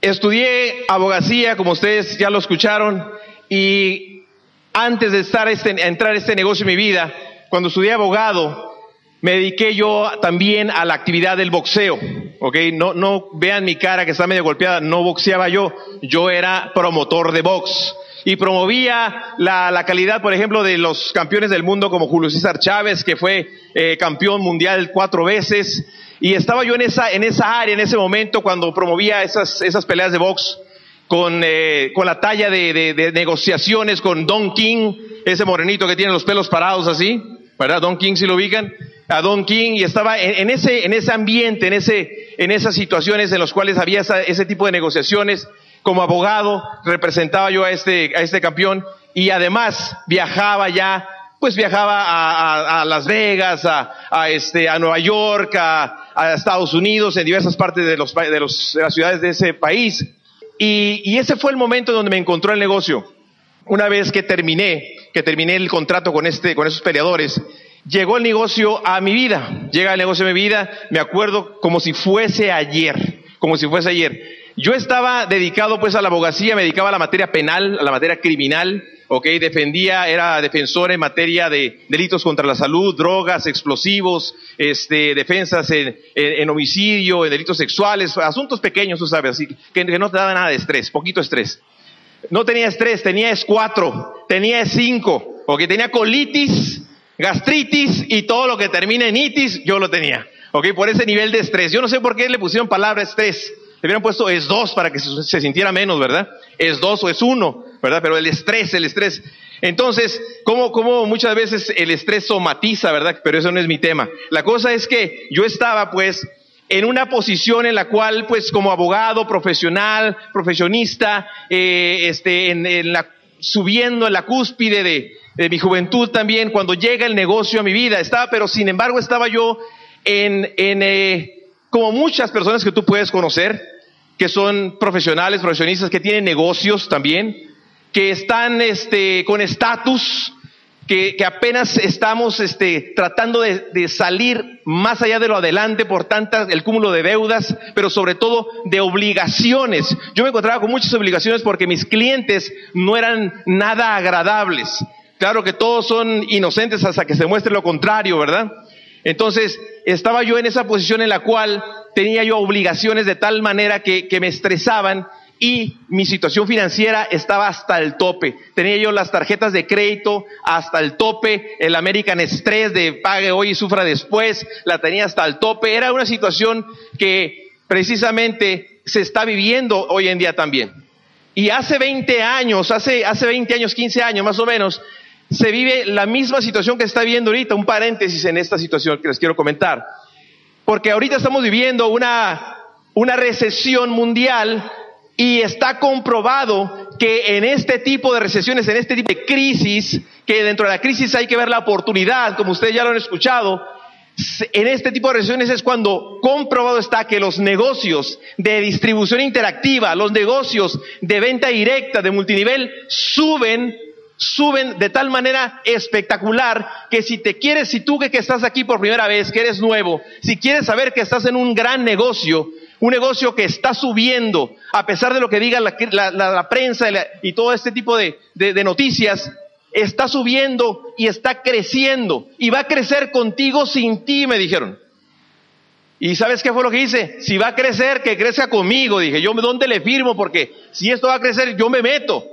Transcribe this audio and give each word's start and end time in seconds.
Estudié 0.00 0.84
abogacía, 0.88 1.56
como 1.56 1.72
ustedes 1.72 2.16
ya 2.16 2.30
lo 2.30 2.38
escucharon, 2.38 3.10
y 3.50 4.22
antes 4.72 5.12
de 5.12 5.20
estar 5.20 5.46
este, 5.48 5.70
entrar 5.86 6.16
este 6.16 6.34
negocio 6.34 6.62
en 6.62 6.68
mi 6.68 6.76
vida, 6.76 7.12
cuando 7.50 7.68
estudié 7.68 7.92
abogado, 7.92 8.74
me 9.20 9.32
dediqué 9.32 9.74
yo 9.74 10.10
también 10.22 10.70
a 10.70 10.86
la 10.86 10.94
actividad 10.94 11.36
del 11.36 11.50
boxeo, 11.50 11.98
¿ok? 12.40 12.56
No, 12.72 12.94
no 12.94 13.26
vean 13.34 13.64
mi 13.64 13.76
cara 13.76 14.06
que 14.06 14.12
está 14.12 14.26
medio 14.26 14.44
golpeada, 14.44 14.80
no 14.80 15.02
boxeaba 15.02 15.50
yo, 15.50 15.74
yo 16.00 16.30
era 16.30 16.72
promotor 16.74 17.32
de 17.32 17.42
box 17.42 17.94
y 18.24 18.36
promovía 18.36 19.34
la, 19.36 19.70
la, 19.70 19.84
calidad, 19.84 20.22
por 20.22 20.32
ejemplo, 20.32 20.62
de 20.62 20.78
los 20.78 21.12
campeones 21.12 21.50
del 21.50 21.62
mundo 21.62 21.90
como 21.90 22.08
Julio 22.08 22.30
César 22.30 22.58
Chávez, 22.58 23.04
que 23.04 23.16
fue 23.16 23.48
eh, 23.74 23.96
campeón 23.98 24.40
mundial 24.40 24.90
cuatro 24.92 25.24
veces, 25.24 25.86
y 26.20 26.34
estaba 26.34 26.64
yo 26.64 26.74
en 26.74 26.82
esa, 26.82 27.10
en 27.10 27.24
esa 27.24 27.60
área, 27.60 27.72
en 27.72 27.80
ese 27.80 27.96
momento, 27.96 28.42
cuando 28.42 28.72
promovía 28.74 29.22
esas, 29.22 29.62
esas 29.62 29.86
peleas 29.86 30.12
de 30.12 30.18
box 30.18 30.58
con, 31.08 31.40
eh, 31.42 31.92
con 31.94 32.04
la 32.04 32.20
talla 32.20 32.50
de, 32.50 33.10
negociaciones 33.14 34.02
con 34.02 34.26
Don 34.26 34.52
King, 34.52 34.94
ese 35.24 35.46
morenito 35.46 35.86
que 35.86 35.96
tiene 35.96 36.12
los 36.12 36.24
pelos 36.24 36.48
parados 36.48 36.86
así, 36.86 37.22
¿verdad? 37.58 37.80
Don 37.80 37.96
King, 37.96 38.16
si 38.16 38.26
lo 38.26 38.34
ubican, 38.34 38.72
a 39.08 39.22
Don 39.22 39.46
King, 39.46 39.72
y 39.72 39.82
estaba 39.82 40.18
en, 40.18 40.34
en 40.34 40.50
ese, 40.50 40.84
en 40.84 40.92
ese 40.92 41.10
ambiente, 41.10 41.66
en, 41.66 41.72
ese, 41.72 42.34
en 42.36 42.50
esas 42.50 42.74
situaciones 42.74 43.32
en 43.32 43.38
las 43.38 43.52
cuales 43.52 43.78
había 43.78 44.02
esa, 44.02 44.20
ese 44.22 44.44
tipo 44.44 44.66
de 44.66 44.72
negociaciones. 44.72 45.48
Como 45.82 46.02
abogado 46.02 46.62
representaba 46.84 47.50
yo 47.50 47.64
a 47.64 47.70
este, 47.70 48.12
a 48.14 48.20
este 48.20 48.42
campeón 48.42 48.84
y 49.14 49.30
además 49.30 49.96
viajaba 50.06 50.68
ya 50.68 51.08
pues 51.40 51.56
viajaba 51.56 52.80
a, 52.80 52.84
Las 52.84 53.06
Vegas, 53.06 53.64
a, 53.64 54.28
este, 54.28 54.68
a 54.68 54.78
Nueva 54.78 54.98
York, 54.98 55.54
a, 55.58 56.34
Estados 56.34 56.74
Unidos, 56.74 57.16
en 57.16 57.24
diversas 57.24 57.56
partes 57.56 57.86
de, 57.86 57.96
los, 57.96 58.14
de, 58.14 58.80
las 58.82 58.94
ciudades 58.94 59.22
de 59.22 59.30
ese 59.30 59.54
país. 59.54 60.06
Y, 60.58 61.00
y, 61.02 61.16
ese 61.16 61.36
fue 61.36 61.50
el 61.50 61.56
momento 61.56 61.92
donde 61.92 62.10
me 62.10 62.18
encontró 62.18 62.52
el 62.52 62.58
negocio. 62.58 63.10
Una 63.64 63.88
vez 63.88 64.12
que 64.12 64.22
terminé, 64.22 64.96
que 65.14 65.22
terminé 65.22 65.56
el 65.56 65.70
contrato 65.70 66.12
con, 66.12 66.26
este, 66.26 66.54
con 66.54 66.66
esos 66.66 66.82
peleadores, 66.82 67.40
llegó 67.88 68.18
el 68.18 68.22
negocio 68.22 68.86
a 68.86 69.00
mi 69.00 69.14
vida. 69.14 69.68
Llega 69.72 69.94
el 69.94 69.98
negocio 69.98 70.26
a 70.26 70.28
mi 70.28 70.34
vida, 70.34 70.70
me 70.90 70.98
acuerdo 70.98 71.58
como 71.60 71.80
si 71.80 71.94
fuese 71.94 72.52
ayer, 72.52 73.22
como 73.38 73.56
si 73.56 73.66
fuese 73.66 73.88
ayer. 73.88 74.20
Yo 74.58 74.74
estaba 74.74 75.24
dedicado 75.24 75.80
pues 75.80 75.94
a 75.94 76.02
la 76.02 76.08
abogacía, 76.08 76.54
me 76.54 76.62
dedicaba 76.62 76.90
a 76.90 76.92
la 76.92 76.98
materia 76.98 77.32
penal, 77.32 77.78
a 77.78 77.82
la 77.82 77.90
materia 77.90 78.20
criminal, 78.20 78.84
ok, 79.12 79.26
defendía, 79.40 80.08
era 80.08 80.40
defensor 80.40 80.92
en 80.92 81.00
materia 81.00 81.50
de 81.50 81.80
delitos 81.88 82.22
contra 82.22 82.46
la 82.46 82.54
salud, 82.54 82.94
drogas, 82.94 83.44
explosivos, 83.48 84.36
este, 84.56 85.16
defensas 85.16 85.68
en, 85.72 85.98
en, 86.14 86.48
homicidio, 86.48 87.24
en 87.24 87.32
delitos 87.32 87.56
sexuales, 87.56 88.16
asuntos 88.16 88.60
pequeños, 88.60 89.00
tú 89.00 89.08
sabes, 89.08 89.32
así, 89.32 89.48
que, 89.74 89.84
no 89.84 90.12
te 90.12 90.16
daba 90.16 90.32
nada 90.32 90.50
de 90.50 90.54
estrés, 90.54 90.92
poquito 90.92 91.20
estrés. 91.20 91.60
No 92.30 92.44
tenía 92.44 92.68
estrés, 92.68 93.02
tenía 93.02 93.32
es 93.32 93.44
cuatro, 93.44 94.14
tenía 94.28 94.60
es 94.60 94.70
cinco, 94.70 95.42
porque 95.44 95.66
tenía 95.66 95.90
colitis, 95.90 96.80
gastritis 97.18 98.04
y 98.06 98.22
todo 98.22 98.46
lo 98.46 98.56
que 98.56 98.68
termina 98.68 99.08
en 99.08 99.16
itis, 99.16 99.60
yo 99.64 99.80
lo 99.80 99.90
tenía. 99.90 100.24
Ok, 100.52 100.68
por 100.76 100.88
ese 100.88 101.04
nivel 101.04 101.32
de 101.32 101.40
estrés. 101.40 101.72
Yo 101.72 101.80
no 101.80 101.88
sé 101.88 102.00
por 102.00 102.14
qué 102.14 102.28
le 102.28 102.38
pusieron 102.38 102.68
palabra 102.68 103.02
estrés. 103.02 103.52
Le 103.82 103.88
hubieran 103.88 104.02
puesto 104.02 104.28
es 104.28 104.46
dos 104.46 104.72
para 104.72 104.92
que 104.92 105.00
se, 105.00 105.22
se, 105.24 105.40
sintiera 105.40 105.72
menos, 105.72 105.98
¿verdad? 105.98 106.28
Es 106.58 106.78
dos 106.78 107.02
o 107.02 107.08
es 107.08 107.22
uno, 107.22 107.64
¿verdad? 107.82 108.00
Pero 108.02 108.16
el 108.16 108.26
estrés, 108.26 108.72
el 108.74 108.84
estrés. 108.84 109.22
Entonces, 109.60 110.20
como, 110.44 110.72
como 110.72 111.06
muchas 111.06 111.34
veces 111.34 111.72
el 111.76 111.90
estrés 111.90 112.26
somatiza, 112.26 112.92
¿verdad? 112.92 113.20
Pero 113.22 113.38
eso 113.38 113.52
no 113.52 113.60
es 113.60 113.66
mi 113.66 113.78
tema. 113.78 114.08
La 114.30 114.42
cosa 114.42 114.72
es 114.72 114.86
que 114.86 115.28
yo 115.30 115.44
estaba, 115.44 115.90
pues, 115.90 116.26
en 116.68 116.84
una 116.84 117.08
posición 117.08 117.66
en 117.66 117.74
la 117.74 117.88
cual, 117.88 118.26
pues, 118.26 118.50
como 118.52 118.70
abogado, 118.72 119.26
profesional, 119.26 120.16
profesionista, 120.32 121.28
eh, 121.48 122.06
este, 122.08 122.50
en, 122.50 122.64
en 122.64 122.92
la, 122.92 123.08
subiendo 123.40 124.06
en 124.06 124.12
la 124.12 124.22
cúspide 124.22 124.82
de, 124.82 125.12
de 125.34 125.48
mi 125.48 125.58
juventud 125.58 126.10
también, 126.10 126.50
cuando 126.50 126.74
llega 126.74 127.06
el 127.06 127.14
negocio 127.14 127.60
a 127.60 127.62
mi 127.62 127.72
vida, 127.72 128.00
estaba, 128.00 128.30
pero 128.30 128.46
sin 128.46 128.68
embargo 128.68 128.98
estaba 128.98 129.28
yo 129.28 129.58
en, 130.04 130.52
en 130.56 130.82
eh, 130.82 131.34
como 131.70 131.92
muchas 131.92 132.30
personas 132.30 132.64
que 132.64 132.72
tú 132.72 132.84
puedes 132.84 133.10
conocer, 133.10 133.60
que 134.18 134.28
son 134.28 134.76
profesionales, 134.78 135.40
profesionistas, 135.40 135.88
que 135.88 136.00
tienen 136.00 136.24
negocios 136.24 136.88
también, 136.88 137.49
que 137.92 138.10
están 138.10 138.60
este, 138.60 139.24
con 139.24 139.40
estatus, 139.40 140.32
que, 140.86 141.14
que, 141.16 141.24
apenas 141.24 141.76
estamos 141.76 142.40
este, 142.40 142.92
tratando 142.96 143.42
de, 143.42 143.66
de, 143.72 143.88
salir 143.88 144.60
más 144.64 145.02
allá 145.02 145.20
de 145.20 145.28
lo 145.28 145.36
adelante 145.36 145.84
por 145.84 146.04
tantas, 146.04 146.48
el 146.48 146.64
cúmulo 146.64 146.90
de 146.90 147.04
deudas, 147.04 147.56
pero 147.74 147.90
sobre 147.90 148.16
todo 148.16 148.48
de 148.64 148.80
obligaciones. 148.80 149.96
Yo 150.14 150.24
me 150.24 150.30
encontraba 150.30 150.60
con 150.60 150.70
muchas 150.70 150.92
obligaciones 150.94 151.42
porque 151.42 151.68
mis 151.68 151.84
clientes 151.84 152.52
no 152.74 152.96
eran 152.96 153.32
nada 153.46 153.94
agradables. 153.94 154.84
Claro 155.18 155.44
que 155.44 155.52
todos 155.52 155.86
son 155.86 156.24
inocentes 156.28 156.82
hasta 156.84 157.04
que 157.04 157.14
se 157.14 157.26
muestre 157.26 157.52
lo 157.52 157.62
contrario, 157.62 158.18
¿verdad? 158.18 158.50
Entonces, 159.04 159.58
estaba 159.84 160.22
yo 160.22 160.38
en 160.38 160.46
esa 160.46 160.66
posición 160.66 161.02
en 161.02 161.08
la 161.08 161.20
cual 161.20 161.62
tenía 161.94 162.24
yo 162.24 162.38
obligaciones 162.38 163.06
de 163.06 163.16
tal 163.16 163.42
manera 163.42 163.82
que, 163.82 164.08
que, 164.08 164.20
me 164.20 164.28
estresaban 164.28 165.06
y 165.42 165.78
mi 165.88 166.04
situación 166.04 166.46
financiera 166.46 167.04
estaba 167.10 167.48
hasta 167.48 167.80
el 167.80 167.96
tope. 167.96 168.36
Tenía 168.54 168.76
yo 168.76 168.92
las 168.92 169.10
tarjetas 169.10 169.54
de 169.54 169.66
crédito 169.66 170.26
hasta 170.44 170.78
el 170.80 170.98
tope, 170.98 171.56
el 171.58 171.74
American 171.74 172.20
Express 172.20 172.74
de 172.74 172.92
pague 172.92 173.32
hoy 173.32 173.50
y 173.50 173.54
sufra 173.54 173.82
después, 173.82 174.46
la 174.66 174.78
tenía 174.80 175.06
hasta 175.06 175.24
el 175.24 175.38
tope. 175.38 175.74
Era 175.74 175.94
una 175.94 176.04
situación 176.04 176.66
que 176.98 177.52
precisamente 177.66 178.82
se 178.84 179.00
está 179.00 179.24
viviendo 179.24 179.86
hoy 179.88 180.08
en 180.08 180.18
día 180.18 180.36
también. 180.36 180.74
Y 181.34 181.48
hace 181.48 181.78
20 181.78 182.22
años, 182.22 182.70
hace, 182.70 183.06
hace 183.06 183.26
20 183.26 183.54
años, 183.54 183.74
15 183.74 184.02
años 184.02 184.24
más 184.26 184.38
o 184.38 184.44
menos, 184.44 184.82
se 185.30 185.50
vive 185.50 185.86
la 185.86 186.04
misma 186.04 186.42
situación 186.42 186.76
que 186.76 186.84
está 186.84 187.00
viviendo 187.00 187.30
ahorita, 187.30 187.54
un 187.54 187.64
paréntesis 187.64 188.26
en 188.26 188.36
esta 188.36 188.58
situación 188.58 189.00
que 189.00 189.08
les 189.08 189.18
quiero 189.18 189.34
comentar. 189.34 189.86
Porque 190.66 190.90
ahorita 190.90 191.16
estamos 191.16 191.42
viviendo 191.42 191.88
una, 191.88 192.58
una 192.92 193.16
recesión 193.16 193.88
mundial 193.88 194.70
y 195.20 195.42
está 195.42 195.78
comprobado 195.78 196.88
que 196.98 197.36
en 197.36 197.44
este 197.44 197.78
tipo 197.78 198.14
de 198.14 198.20
recesiones, 198.20 198.66
en 198.68 198.78
este 198.78 198.96
tipo 198.96 199.12
de 199.12 199.26
crisis, 199.26 200.00
que 200.24 200.42
dentro 200.42 200.64
de 200.64 200.72
la 200.72 200.80
crisis 200.80 201.14
hay 201.14 201.26
que 201.26 201.36
ver 201.36 201.50
la 201.50 201.58
oportunidad, 201.58 202.38
como 202.38 202.52
ustedes 202.52 202.74
ya 202.74 202.84
lo 202.84 202.90
han 202.90 202.96
escuchado, 202.96 203.62
en 204.50 204.66
este 204.66 204.92
tipo 204.92 205.08
de 205.08 205.14
recesiones 205.14 205.50
es 205.50 205.62
cuando 205.62 206.20
comprobado 206.22 206.78
está 206.78 207.06
que 207.06 207.20
los 207.20 207.38
negocios 207.38 208.18
de 208.38 208.62
distribución 208.62 209.20
interactiva, 209.20 209.94
los 209.94 210.10
negocios 210.10 210.80
de 211.02 211.20
venta 211.20 211.48
directa, 211.48 212.00
de 212.00 212.10
multinivel, 212.10 212.70
suben 212.88 213.76
suben 214.16 214.78
de 214.78 214.90
tal 214.90 215.08
manera 215.08 215.62
espectacular 215.64 216.66
que 216.90 217.02
si 217.02 217.18
te 217.18 217.38
quieres, 217.38 217.70
si 217.70 217.80
tú 217.80 217.98
que, 217.98 218.10
que 218.10 218.18
estás 218.18 218.44
aquí 218.44 218.64
por 218.64 218.78
primera 218.78 219.06
vez, 219.06 219.32
que 219.32 219.40
eres 219.40 219.60
nuevo, 219.60 220.02
si 220.22 220.36
quieres 220.36 220.66
saber 220.66 220.92
que 220.92 221.00
estás 221.00 221.24
en 221.24 221.36
un 221.36 221.54
gran 221.54 221.84
negocio, 221.84 222.50
un 222.80 222.90
negocio 222.90 223.34
que 223.34 223.44
está 223.44 223.74
subiendo, 223.74 224.50
a 224.72 224.86
pesar 224.86 225.14
de 225.14 225.20
lo 225.20 225.28
que 225.28 225.38
diga 225.38 225.60
la, 225.60 226.48
prensa 226.48 226.88
y, 227.22 227.32
todo 227.32 227.52
este 227.52 227.72
tipo 227.72 227.96
de 227.96 228.64
noticias, 228.64 229.30
está 229.72 230.08
subiendo 230.08 230.94
y 230.96 231.06
está 231.06 231.42
creciendo 231.42 232.28
y 232.38 232.50
va 232.50 232.60
a 232.60 232.64
crecer 232.64 233.10
contigo 233.10 233.66
sin 233.66 234.04
ti, 234.04 234.26
me 234.26 234.38
dijeron. 234.38 234.78
¿Y 235.98 236.16
sabes 236.16 236.42
qué 236.42 236.52
fue 236.52 236.62
lo 236.62 236.70
que 236.70 236.80
hice? 236.80 237.20
Si 237.20 237.36
va 237.36 237.48
a 237.48 237.54
crecer, 237.54 238.02
que 238.02 238.16
crezca 238.16 238.48
conmigo. 238.48 238.98
Dije, 238.98 239.20
yo, 239.20 239.34
¿dónde 239.34 239.68
le 239.68 239.82
firmo? 239.82 240.16
Porque 240.16 240.50
si 240.72 240.90
esto 240.90 241.08
va 241.08 241.16
a 241.16 241.20
crecer, 241.20 241.56
yo 241.56 241.68
me 241.68 241.82
meto. 241.82 242.24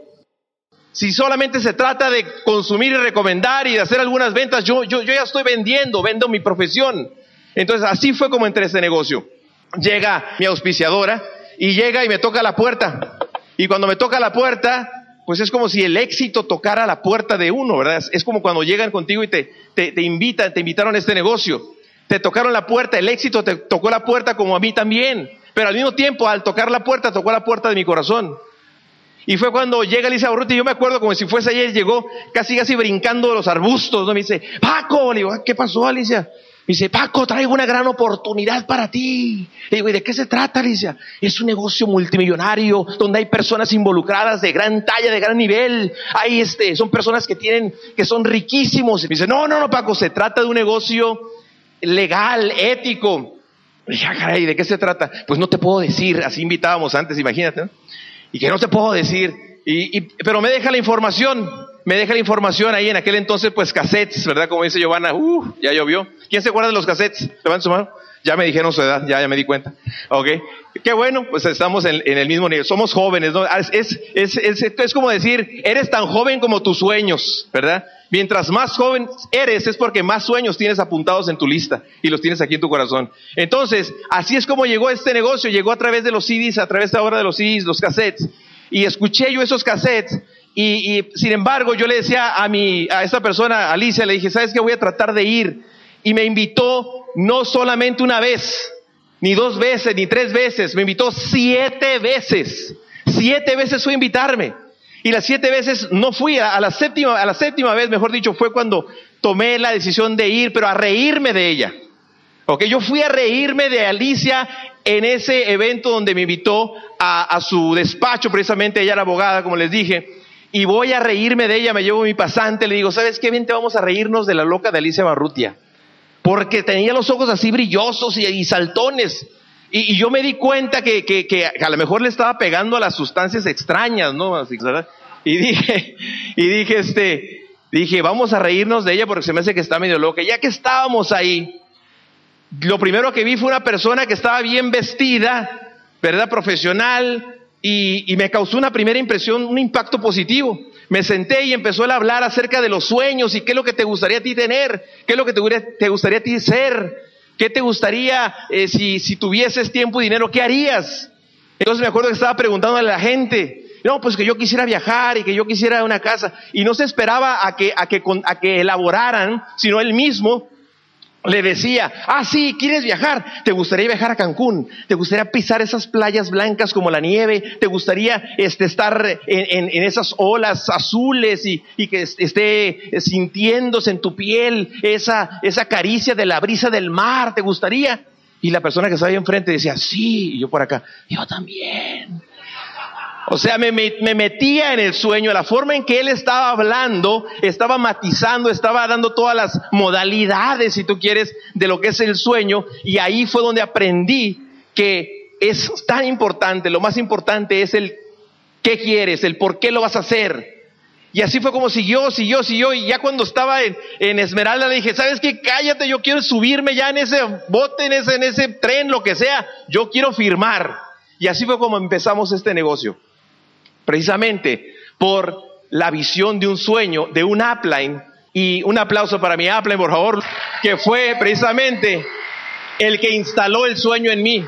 Si 0.94 1.12
solamente 1.12 1.59
se 1.59 1.74
trata 1.74 2.09
de 2.09 2.25
consumir 2.46 2.94
y 2.94 2.97
recomendar 2.97 3.68
y 3.68 3.74
de 3.74 3.81
hacer 3.81 4.00
algunas 4.00 4.34
ventas, 4.34 4.64
yo, 4.64 4.85
yo, 4.85 5.03
yo 5.03 5.14
ya 5.14 5.24
estoy 5.24 5.44
vendiendo, 5.44 6.02
vendo 6.02 6.29
mi 6.29 6.40
profesión. 6.40 7.09
Entonces 7.56 7.88
así 7.88 8.14
fue 8.14 8.29
como 8.29 8.47
entré 8.47 8.64
a 8.64 8.68
este 8.68 8.79
negocio. 8.79 9.28
Llega 9.79 10.35
mi 10.39 10.45
auspiciadora 10.45 11.23
y 11.57 11.73
llega 11.73 12.05
y 12.05 12.09
me 12.09 12.19
toca 12.19 12.41
la 12.41 12.55
puerta. 12.55 13.19
Y 13.58 13.67
cuando 13.67 13.87
me 13.87 13.96
toca 13.96 14.19
la 14.19 14.31
puerta, 14.31 14.90
pues 15.25 15.40
es 15.40 15.52
como 15.52 15.67
si 15.67 15.84
el 15.84 15.97
éxito 15.97 16.46
tocara 16.46 16.85
la 16.85 17.02
puerta 17.02 17.37
de 17.37 17.52
uno, 17.52 17.78
¿verdad? 17.78 18.03
Es 18.11 18.23
como 18.23 18.41
cuando 18.41 18.64
llegan 18.64 18.91
contigo 18.91 19.23
y 19.23 19.28
te, 19.28 19.52
te, 19.73 19.91
te 19.91 20.02
invitan, 20.02 20.53
te 20.53 20.61
invitaron 20.61 20.96
a 20.96 20.97
este 20.97 21.14
negocio. 21.14 21.61
Te 22.08 22.19
tocaron 22.19 22.53
la 22.53 22.66
puerta, 22.66 22.97
el 22.97 23.09
éxito 23.09 23.43
te 23.43 23.55
tocó 23.55 23.90
la 23.90 24.05
puerta 24.05 24.37
como 24.37 24.55
a 24.55 24.59
mí 24.59 24.73
también. 24.73 25.29
Pero 25.53 25.67
al 25.70 25.75
mismo 25.75 25.93
tiempo, 25.93 26.28
al 26.28 26.43
tocar 26.43 26.72
la 26.72 26.84
puerta, 26.84 27.11
tocó 27.11 27.31
la 27.31 27.43
puerta 27.43 27.67
de 27.70 27.75
mi 27.75 27.84
corazón. 27.84 28.37
Y 29.25 29.35
fue 29.35 29.52
cuando 29.52 29.84
llega 29.84 30.08
Alicia 30.08 30.29
Borruti, 30.29 30.55
yo 30.55 30.63
me 30.63 30.72
acuerdo 30.72 31.02
como 31.02 31.13
si 31.13 31.25
fuese 31.25 31.49
ayer, 31.49 31.73
llegó 31.73 32.05
casi 32.34 32.55
casi 32.55 32.78
brincando 32.78 33.28
de 33.28 33.35
los 33.35 33.47
arbustos, 33.49 34.08
¿no? 34.08 34.13
Me 34.13 34.22
dice, 34.22 34.41
Paco, 34.61 35.11
le 35.11 35.20
digo, 35.20 35.43
¿qué 35.43 35.53
pasó 35.53 35.85
Alicia? 35.85 36.29
Me 36.67 36.73
dice, 36.73 36.90
Paco, 36.90 37.25
traigo 37.25 37.53
una 37.53 37.66
gran 37.66 37.87
oportunidad 37.87 38.66
para 38.66 38.91
ti. 38.91 39.47
Le 39.69 39.78
digo, 39.78 39.87
¿y 39.87 39.93
de 39.93 40.03
qué 40.03 40.14
se 40.14 40.25
trata, 40.25 40.59
Alicia? 40.59 40.97
Es 41.22 41.40
un 41.40 41.47
negocio 41.47 41.87
multimillonario 41.87 42.85
donde 42.99 43.19
hay 43.19 43.28
personas 43.28 43.72
involucradas 43.72 44.41
de 44.41 44.52
gran 44.52 44.84
talla, 44.84 45.09
de 45.09 45.19
gran 45.22 45.37
nivel. 45.37 45.93
Hay 46.14 46.41
este, 46.41 46.75
son 46.75 46.90
personas 46.90 47.25
que 47.25 47.37
tienen, 47.37 47.73
que 47.96 48.03
son 48.03 48.25
riquísimos. 48.25 49.03
Me 49.03 49.08
dice, 49.08 49.25
no, 49.25 49.47
no, 49.47 49.61
no, 49.61 49.69
Paco, 49.69 49.96
se 49.96 50.09
trata 50.09 50.41
de 50.41 50.47
un 50.47 50.55
negocio 50.55 51.17
legal, 51.79 52.52
ético. 52.58 53.37
dije, 53.87 54.05
ah, 54.05 54.16
caray, 54.17 54.46
¿de 54.46 54.55
qué 54.58 54.66
se 54.66 54.78
trata? 54.78 55.09
Pues 55.25 55.40
no 55.40 55.47
te 55.47 55.59
puedo 55.59 55.79
decir, 55.79 56.22
así 56.22 56.41
invitábamos 56.41 56.93
antes, 56.96 57.17
imagínate. 57.17 57.61
¿no? 57.61 57.70
Y 58.34 58.40
que 58.40 58.49
no 58.49 58.59
te 58.59 58.67
puedo 58.67 58.91
decir. 58.91 59.34
Y, 59.66 59.97
y, 59.97 60.02
pero 60.02 60.41
me 60.41 60.49
deja 60.49 60.70
la 60.70 60.78
información, 60.78 61.49
me 61.87 61.95
deja 61.95 62.11
la 62.11 62.19
información 62.19 62.75
ahí 62.75 62.89
en 62.89 62.97
aquel 62.97 63.16
entonces, 63.16 63.49
pues 63.53 63.72
cassettes, 63.72 64.28
¿verdad? 64.28 64.49
Como 64.49 64.61
dice 64.66 64.78
Giovanna, 64.78 65.13
uh, 65.13 65.55
ya 65.61 65.72
llovió. 65.72 66.05
¿Quién 66.29 66.41
se 66.41 66.49
acuerda 66.49 66.67
de 66.67 66.73
los 66.73 66.85
cassettes? 66.85 67.29
Levanten 67.45 67.61
su 67.61 67.69
mano. 67.69 67.87
Ya 68.25 68.35
me 68.35 68.43
dijeron 68.43 68.73
su 68.73 68.81
edad, 68.81 69.07
ya, 69.07 69.22
ya 69.22 69.28
me 69.29 69.37
di 69.37 69.45
cuenta. 69.45 69.73
Ok. 70.09 70.28
Qué 70.84 70.91
bueno, 70.91 71.25
pues 71.29 71.45
estamos 71.45 71.85
en, 71.85 72.01
el 72.05 72.28
mismo 72.28 72.49
nivel. 72.49 72.66
Somos 72.66 72.91
jóvenes, 72.91 73.31
¿no? 73.31 73.45
Es, 73.45 73.69
es, 73.72 74.37
es, 74.37 74.61
es, 74.63 74.93
como 74.93 75.09
decir, 75.09 75.61
eres 75.63 75.89
tan 75.89 76.07
joven 76.07 76.41
como 76.41 76.61
tus 76.61 76.78
sueños, 76.78 77.47
¿verdad? 77.53 77.85
Mientras 78.09 78.49
más 78.49 78.75
joven 78.75 79.07
eres, 79.31 79.66
es 79.66 79.78
porque 79.78 80.03
más 80.03 80.25
sueños 80.25 80.57
tienes 80.57 80.79
apuntados 80.79 81.29
en 81.29 81.37
tu 81.37 81.47
lista 81.47 81.84
y 82.01 82.09
los 82.09 82.19
tienes 82.19 82.41
aquí 82.41 82.55
en 82.55 82.61
tu 82.61 82.67
corazón. 82.67 83.09
Entonces, 83.37 83.93
así 84.09 84.35
es 84.35 84.45
como 84.45 84.66
llegó 84.66 84.89
este 84.89 85.13
negocio. 85.13 85.49
Llegó 85.49 85.72
a 85.72 85.78
través 85.78 86.03
de 86.03 86.11
los 86.11 86.25
CDs, 86.25 86.57
a 86.57 86.67
través 86.67 86.93
ahora 86.93 87.19
de 87.19 87.23
los 87.23 87.37
CDs, 87.37 87.63
los 87.63 87.79
cassettes. 87.79 88.28
Y 88.69 88.84
escuché 88.84 89.31
yo 89.31 89.41
esos 89.41 89.63
cassettes 89.63 90.22
y, 90.59 91.06
sin 91.14 91.34
embargo 91.34 91.76
yo 91.76 91.86
le 91.86 91.98
decía 91.98 92.34
a 92.34 92.50
mi, 92.50 92.88
a 92.90 93.04
esa 93.04 93.22
persona, 93.22 93.72
Alicia, 93.72 94.08
le 94.08 94.14
dije, 94.14 94.32
¿sabes 94.32 94.52
qué? 94.52 94.59
Voy 94.59 94.72
a 94.72 94.80
tratar 94.80 95.14
de 95.14 95.22
ir. 95.22 95.62
Y 96.02 96.16
me 96.16 96.24
invitó 96.24 97.06
no 97.14 97.46
solamente 97.46 98.02
una 98.02 98.20
vez, 98.20 98.74
ni 99.22 99.36
dos 99.36 99.59
veces, 99.59 99.96
ni 99.96 100.08
tres 100.08 100.34
veces, 100.34 100.74
me 100.74 100.82
invitó 100.82 101.12
siete 101.12 102.00
veces. 102.00 102.74
Siete 103.06 103.56
veces 103.56 103.84
fue 103.84 103.94
a 103.94 104.02
invitarme. 104.02 104.56
Y 105.04 105.12
las 105.12 105.28
siete 105.28 105.52
veces 105.52 105.90
no 105.92 106.12
fui, 106.12 106.40
a, 106.40 106.59
la 106.59 106.72
séptima, 106.72 107.22
a 107.22 107.26
la 107.28 107.36
séptima 107.36 107.76
vez, 107.76 107.88
mejor 107.92 108.12
dicho, 108.12 108.34
fue 108.34 108.52
cuando 108.52 108.88
tomé 109.22 109.59
la 109.59 109.74
decisión 109.74 110.16
de 110.16 110.28
ir, 110.28 110.54
pero 110.54 110.68
a 110.68 110.74
reírme 110.74 111.34
de 111.34 111.50
ella. 111.50 111.74
Ok, 112.48 112.64
yo 112.64 112.82
fui 112.82 113.04
a 113.04 113.09
reírme 113.09 113.70
de 113.70 113.86
Alicia 113.86 114.50
en 114.84 115.06
ese 115.06 115.52
evento 115.52 115.92
donde 115.92 116.16
me 116.16 116.22
invitó 116.22 116.74
a 116.98 117.40
su 117.42 117.76
despacho, 117.76 118.32
precisamente 118.32 118.82
ella 118.82 118.94
era 118.94 119.04
abogada, 119.04 119.44
como 119.44 119.56
les 119.56 119.70
dije, 119.70 120.18
y 120.52 120.66
voy 120.66 120.94
a 120.94 120.99
reírme 120.99 121.47
de 121.47 121.55
ella, 121.55 121.73
me 121.73 121.84
llevo 121.84 122.03
mi 122.03 122.14
pasante, 122.14 122.67
le 122.67 122.76
digo, 122.76 122.91
¿sabes 122.91 123.20
qué? 123.20 123.32
Bien, 123.32 123.46
te 123.46 123.53
vamos 123.53 123.76
a 123.76 123.82
reírnos 123.82 124.26
de 124.26 124.34
la 124.34 124.46
loca 124.46 124.72
de 124.72 124.78
Alicia 124.78 125.03
Barrutia 125.03 125.55
porque 126.28 126.61
tenía 126.61 126.91
los 126.91 127.09
ojos 127.09 127.29
así 127.29 127.52
brillosos 127.52 128.17
y, 128.17 128.26
y 128.26 128.44
saltones. 128.44 129.26
Y, 129.72 129.94
y, 129.94 129.97
yo 129.97 130.09
me 130.09 130.22
di 130.22 130.34
cuenta 130.34 130.82
que, 130.82 131.05
que, 131.05 131.26
que, 131.26 131.46
a 131.46 131.70
lo 131.70 131.78
mejor 131.78 132.02
le 132.02 132.09
estaba 132.09 132.38
pegando 132.38 132.76
a 132.76 132.82
las 132.82 132.96
sustancias 132.96 133.46
extrañas, 133.46 134.14
¿no? 134.14 134.46
Y 135.23 135.38
dije, 135.38 135.96
y 136.35 136.47
dije, 136.47 136.79
este, 136.79 137.46
dije, 137.72 138.02
vamos 138.02 138.34
a 138.34 138.40
reírnos 138.40 138.84
de 138.84 138.91
ella 138.91 139.08
porque 139.08 139.23
se 139.23 139.32
me 139.32 139.40
hace 139.40 139.53
que 139.53 139.61
está 139.61 139.79
medio 139.79 139.97
loca. 139.99 140.22
Ya 140.22 140.38
que 140.40 140.47
estábamos 140.47 141.14
ahí, 141.14 141.61
lo 142.59 142.78
primero 142.78 143.14
que 143.14 143.23
vi 143.23 143.38
fue 143.38 143.47
una 143.47 143.64
persona 143.64 144.05
que 144.05 144.14
estaba 144.14 144.41
bien 144.41 144.70
vestida, 144.70 145.78
¿verdad? 146.02 146.28
Profesional, 146.29 147.36
y, 147.62 148.12
y 148.12 148.18
me 148.18 148.30
causó 148.30 148.58
una 148.58 148.72
primera 148.72 149.00
impresión, 149.00 149.46
un 149.46 149.58
impacto 149.58 150.00
positivo. 150.00 150.59
Me 150.90 151.04
senté 151.04 151.44
y 151.44 151.54
empezó 151.54 151.84
a 151.84 151.96
hablar 151.96 152.24
acerca 152.24 152.62
de 152.62 152.70
los 152.70 152.86
sueños 152.86 153.36
y 153.36 153.42
qué 153.42 153.52
es 153.52 153.56
lo 153.56 153.64
que 153.64 153.74
te 153.74 153.84
gustaría 153.84 154.20
a 154.20 154.22
ti 154.22 154.36
tener, 154.36 154.84
qué 155.06 155.14
es 155.14 155.18
lo 155.18 155.26
que 155.26 155.34
te, 155.34 155.90
gustaría 155.90 156.20
a 156.20 156.24
ti 156.24 156.40
ser, 156.40 156.96
qué 157.38 157.50
te 157.50 157.59
gustaría 157.59 158.34
eh, 158.50 158.68
si, 158.68 159.00
si 159.00 159.18
tuvieses 159.18 159.72
tiempo 159.72 160.02
y 160.02 160.06
dinero, 160.06 160.32
qué 160.32 160.42
harías. 160.42 161.12
Entonces 161.59 161.82
me 161.82 161.88
acuerdo 161.88 162.09
que 162.09 162.14
estaba 162.14 162.36
preguntando 162.36 162.78
a 162.78 162.82
la 162.82 163.00
gente, 163.00 163.66
no, 163.84 164.00
pues 164.00 164.16
que 164.16 164.26
yo 164.26 164.38
quisiera 164.38 164.66
viajar 164.66 165.18
y 165.18 165.24
que 165.24 165.34
yo 165.34 165.46
quisiera 165.46 165.84
una 165.84 166.00
casa. 166.00 166.34
Y 166.54 166.64
no 166.64 166.74
se 166.74 166.84
esperaba 166.84 167.46
a 167.46 167.56
que, 167.56 167.74
a 167.76 167.88
que, 167.88 168.02
a 168.24 168.40
que 168.40 168.62
elaboraran, 168.62 169.44
sino 169.58 169.82
él 169.82 169.94
mismo 169.94 170.50
le 171.28 171.41
decía, 171.41 171.91
ah, 172.08 172.24
sí, 172.24 172.56
¿quieres 172.58 172.84
viajar? 172.84 173.26
¿Te 173.44 173.52
gustaría 173.52 173.88
viajar 173.88 174.12
a 174.12 174.16
Cancún? 174.16 174.68
¿Te 174.88 174.96
gustaría 174.96 175.32
pisar 175.32 175.62
esas 175.62 175.88
playas 175.88 176.29
blancas 176.29 176.74
como 176.74 176.90
la 176.90 177.00
nieve? 177.00 177.58
¿Te 177.59 177.68
gustaría 177.68 178.24
este, 178.38 178.66
estar 178.66 179.20
en, 179.28 179.46
en, 179.50 179.70
en 179.72 179.84
esas 179.84 180.14
olas 180.18 180.70
azules 180.70 181.46
y, 181.46 181.64
y, 181.76 181.88
que 181.88 182.02
esté 182.02 182.91
sintiéndose 183.00 183.91
en 183.91 184.02
tu 184.02 184.16
piel 184.16 184.72
esa, 184.82 185.40
esa 185.41 185.66
caricia 185.66 186.16
de 186.16 186.26
la 186.26 186.40
brisa 186.40 186.70
del 186.70 186.90
mar? 186.90 187.35
¿Te 187.35 187.41
gustaría? 187.41 188.02
Y 188.41 188.52
la 188.52 188.62
persona 188.62 188.88
que 188.88 188.94
estaba 188.94 189.09
ahí 189.09 189.16
enfrente 189.16 189.52
decía, 189.52 189.76
sí, 189.78 190.35
y 190.35 190.40
yo 190.40 190.50
por 190.50 190.62
acá, 190.62 190.84
yo 191.09 191.26
también. 191.26 192.22
O 193.29 193.38
sea, 193.38 193.58
me, 193.58 193.74
me, 193.74 193.96
me, 194.00 194.16
metía 194.16 194.72
en 194.72 194.79
el 194.79 194.94
sueño, 194.94 195.34
la 195.34 195.44
forma 195.44 195.76
en 195.76 195.84
que 195.84 196.00
él 196.00 196.08
estaba 196.08 196.52
hablando, 196.52 197.26
estaba 197.41 197.78
matizando, 197.78 198.50
estaba 198.50 198.88
dando 198.88 199.14
todas 199.14 199.35
las 199.35 199.59
modalidades, 199.74 200.76
si 200.76 200.85
tú 200.85 200.97
quieres, 200.97 201.35
de 201.53 201.68
lo 201.68 201.82
que 201.82 201.90
es 201.90 202.00
el 202.00 202.16
sueño, 202.16 202.66
y 202.85 203.00
ahí 203.00 203.26
fue 203.26 203.41
donde 203.41 203.62
aprendí 203.62 204.40
que 204.74 205.34
es 205.41 205.70
tan 205.85 206.06
importante, 206.06 206.70
lo 206.70 206.79
más 206.79 206.96
importante 206.96 207.62
es 207.62 207.74
el 207.74 207.96
qué 208.62 208.79
quieres, 208.79 209.26
el 209.26 209.38
por 209.38 209.59
qué 209.59 209.72
lo 209.72 209.82
vas 209.82 209.97
a 209.97 210.00
hacer. 210.00 210.64
Y 211.12 211.22
así 211.22 211.41
fue 211.41 211.52
como 211.52 211.70
siguió, 211.70 212.09
siguió, 212.12 212.44
siguió, 212.44 212.73
y 212.73 212.88
ya 212.88 213.00
cuando 213.00 213.26
estaba 213.26 213.62
en, 213.62 213.76
en 214.00 214.20
Esmeralda 214.20 214.70
le 214.70 214.76
dije, 214.76 214.96
¿sabes 214.96 215.20
qué? 215.20 215.41
Cállate, 215.41 215.85
yo 215.90 216.02
quiero 216.02 216.22
subirme 216.22 216.76
ya 216.76 216.91
en 216.91 217.00
ese 217.00 217.20
bote, 217.50 217.88
en 217.88 217.91
ese, 217.91 218.16
en 218.16 218.23
ese 218.23 218.47
tren, 218.47 218.88
lo 218.90 219.03
que 219.03 219.16
sea, 219.16 219.46
yo 219.68 219.90
quiero 219.90 220.14
firmar. 220.14 220.78
Y 221.20 221.28
así 221.28 221.46
fue 221.46 221.59
como 221.59 221.76
empezamos 221.76 222.32
este 222.32 222.53
negocio 222.53 222.96
precisamente 223.87 224.75
por 224.97 225.41
la 225.69 225.89
visión 225.89 226.39
de 226.39 226.47
un 226.47 226.57
sueño, 226.57 227.07
de 227.13 227.23
un 227.23 227.41
upline. 227.41 228.03
Y 228.34 228.61
un 228.63 228.78
aplauso 228.78 229.19
para 229.19 229.35
mi 229.35 229.49
upline, 229.49 229.79
por 229.79 229.89
favor, 229.89 230.22
que 230.61 230.78
fue 230.78 231.16
precisamente 231.17 232.05
el 232.78 232.99
que 232.99 233.16
instaló 233.16 233.66
el 233.66 233.78
sueño 233.78 234.11
en 234.11 234.22
mí. 234.22 234.45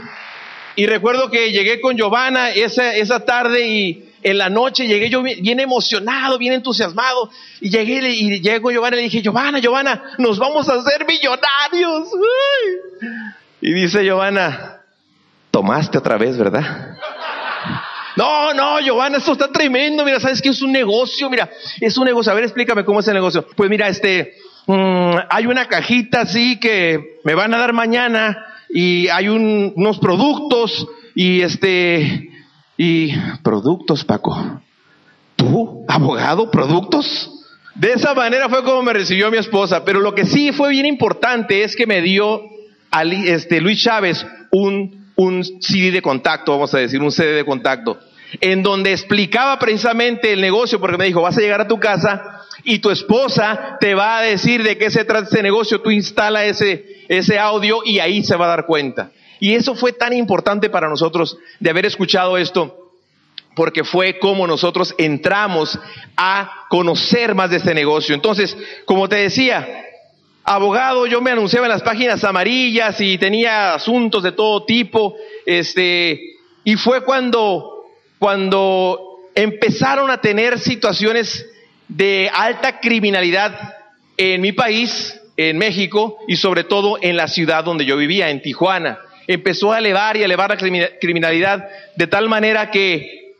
Y 0.75 0.85
recuerdo 0.85 1.31
que 1.31 1.51
llegué 1.51 1.81
con 1.81 1.97
Giovanna 1.97 2.51
esa, 2.51 2.93
esa 2.95 3.25
tarde 3.25 3.67
y 3.67 4.09
en 4.21 4.37
la 4.37 4.49
noche 4.49 4.85
llegué 4.85 5.09
yo 5.09 5.23
bien 5.23 5.59
emocionado, 5.59 6.37
bien 6.37 6.53
entusiasmado. 6.53 7.31
Y 7.61 7.69
llegué 7.69 8.07
y 8.09 8.41
llegué 8.41 8.59
Giovanna 8.59 8.97
y 8.97 8.99
le 8.99 9.03
dije, 9.03 9.21
Giovanna, 9.21 9.59
Giovanna, 9.59 10.03
nos 10.19 10.37
vamos 10.37 10.69
a 10.69 10.75
hacer 10.75 11.07
millonarios. 11.07 12.09
Y 13.61 13.73
dice 13.73 14.03
Giovanna, 14.03 14.81
tomaste 15.49 15.97
otra 15.97 16.17
vez, 16.17 16.37
¿verdad? 16.37 16.97
No, 18.19 18.53
no, 18.53 18.81
Giovanna, 18.81 19.19
esto 19.19 19.31
está 19.31 19.49
tremendo. 19.49 20.03
Mira, 20.03 20.19
¿sabes 20.19 20.41
qué 20.41 20.49
es 20.49 20.61
un 20.61 20.73
negocio? 20.73 21.29
Mira, 21.29 21.49
es 21.79 21.97
un 21.97 22.03
negocio. 22.03 22.33
A 22.33 22.35
ver, 22.35 22.43
explícame 22.43 22.83
cómo 22.83 22.99
es 22.99 23.07
el 23.07 23.13
negocio. 23.13 23.47
Pues 23.55 23.69
mira, 23.69 23.87
este, 23.87 24.33
mmm, 24.67 25.15
hay 25.29 25.45
una 25.45 25.69
cajita 25.69 26.19
así 26.19 26.59
que 26.59 27.21
me 27.23 27.33
van 27.33 27.53
a 27.53 27.57
dar 27.57 27.71
mañana 27.71 28.45
y 28.69 29.07
hay 29.07 29.29
un, 29.29 29.71
unos 29.73 29.99
productos 29.99 30.85
y 31.15 31.39
este, 31.39 32.29
y 32.75 33.13
productos, 33.41 34.03
Paco. 34.03 34.61
¿Tú, 35.37 35.85
abogado, 35.87 36.51
productos? 36.51 37.31
De 37.75 37.93
esa 37.93 38.13
manera 38.13 38.49
fue 38.49 38.65
como 38.65 38.83
me 38.83 38.91
recibió 38.91 39.31
mi 39.31 39.37
esposa. 39.37 39.85
Pero 39.85 40.01
lo 40.01 40.13
que 40.13 40.25
sí 40.25 40.51
fue 40.51 40.71
bien 40.71 40.85
importante 40.85 41.63
es 41.63 41.73
que 41.73 41.87
me 41.87 42.01
dio 42.01 42.41
a 42.91 43.03
este, 43.03 43.61
Luis 43.61 43.81
Chávez 43.81 44.25
un 44.51 44.99
un 45.19 45.43
CD 45.43 45.91
de 45.91 46.01
contacto, 46.01 46.53
vamos 46.53 46.73
a 46.73 46.77
decir, 46.77 47.01
un 47.01 47.11
CD 47.11 47.33
de 47.33 47.43
contacto 47.43 47.99
en 48.41 48.63
donde 48.63 48.91
explicaba 48.91 49.57
precisamente 49.59 50.33
el 50.33 50.41
negocio, 50.41 50.79
porque 50.79 50.97
me 50.97 51.05
dijo, 51.05 51.21
vas 51.21 51.37
a 51.37 51.41
llegar 51.41 51.61
a 51.61 51.67
tu 51.67 51.79
casa 51.79 52.45
y 52.63 52.79
tu 52.79 52.91
esposa 52.91 53.77
te 53.79 53.95
va 53.95 54.17
a 54.17 54.21
decir 54.21 54.63
de 54.63 54.77
qué 54.77 54.89
se 54.89 55.05
trata 55.05 55.27
ese 55.27 55.43
negocio, 55.43 55.81
tú 55.81 55.91
instala 55.91 56.45
ese, 56.45 57.03
ese 57.07 57.39
audio 57.39 57.81
y 57.83 57.99
ahí 57.99 58.23
se 58.23 58.35
va 58.35 58.45
a 58.45 58.49
dar 58.49 58.65
cuenta. 58.65 59.11
Y 59.39 59.55
eso 59.55 59.75
fue 59.75 59.93
tan 59.93 60.13
importante 60.13 60.69
para 60.69 60.89
nosotros 60.89 61.37
de 61.59 61.69
haber 61.69 61.85
escuchado 61.85 62.37
esto, 62.37 62.91
porque 63.55 63.83
fue 63.83 64.19
como 64.19 64.45
nosotros 64.45 64.93
entramos 64.97 65.79
a 66.17 66.65
conocer 66.69 67.35
más 67.35 67.49
de 67.49 67.57
este 67.57 67.73
negocio. 67.73 68.13
Entonces, 68.13 68.55
como 68.85 69.07
te 69.07 69.15
decía, 69.15 69.85
abogado, 70.43 71.05
yo 71.07 71.21
me 71.21 71.31
anunciaba 71.31 71.67
en 71.67 71.71
las 71.71 71.81
páginas 71.81 72.23
amarillas 72.23 72.99
y 72.99 73.17
tenía 73.17 73.73
asuntos 73.73 74.23
de 74.23 74.33
todo 74.33 74.65
tipo, 74.65 75.15
este, 75.45 76.19
y 76.63 76.75
fue 76.75 77.03
cuando 77.05 77.78
cuando 78.19 79.21
empezaron 79.33 80.11
a 80.11 80.19
tener 80.19 80.59
situaciones 80.59 81.45
de 81.87 82.29
alta 82.33 82.79
criminalidad 82.79 83.77
en 84.17 84.41
mi 84.41 84.51
país, 84.51 85.19
en 85.37 85.57
México, 85.57 86.17
y 86.27 86.35
sobre 86.35 86.65
todo 86.65 86.97
en 87.01 87.15
la 87.15 87.29
ciudad 87.29 87.63
donde 87.63 87.85
yo 87.85 87.95
vivía, 87.95 88.29
en 88.29 88.41
Tijuana. 88.41 88.99
Empezó 89.25 89.71
a 89.71 89.79
elevar 89.79 90.17
y 90.17 90.23
elevar 90.23 90.49
la 90.49 90.89
criminalidad 90.99 91.69
de 91.95 92.07
tal 92.07 92.27
manera 92.27 92.69
que 92.69 93.35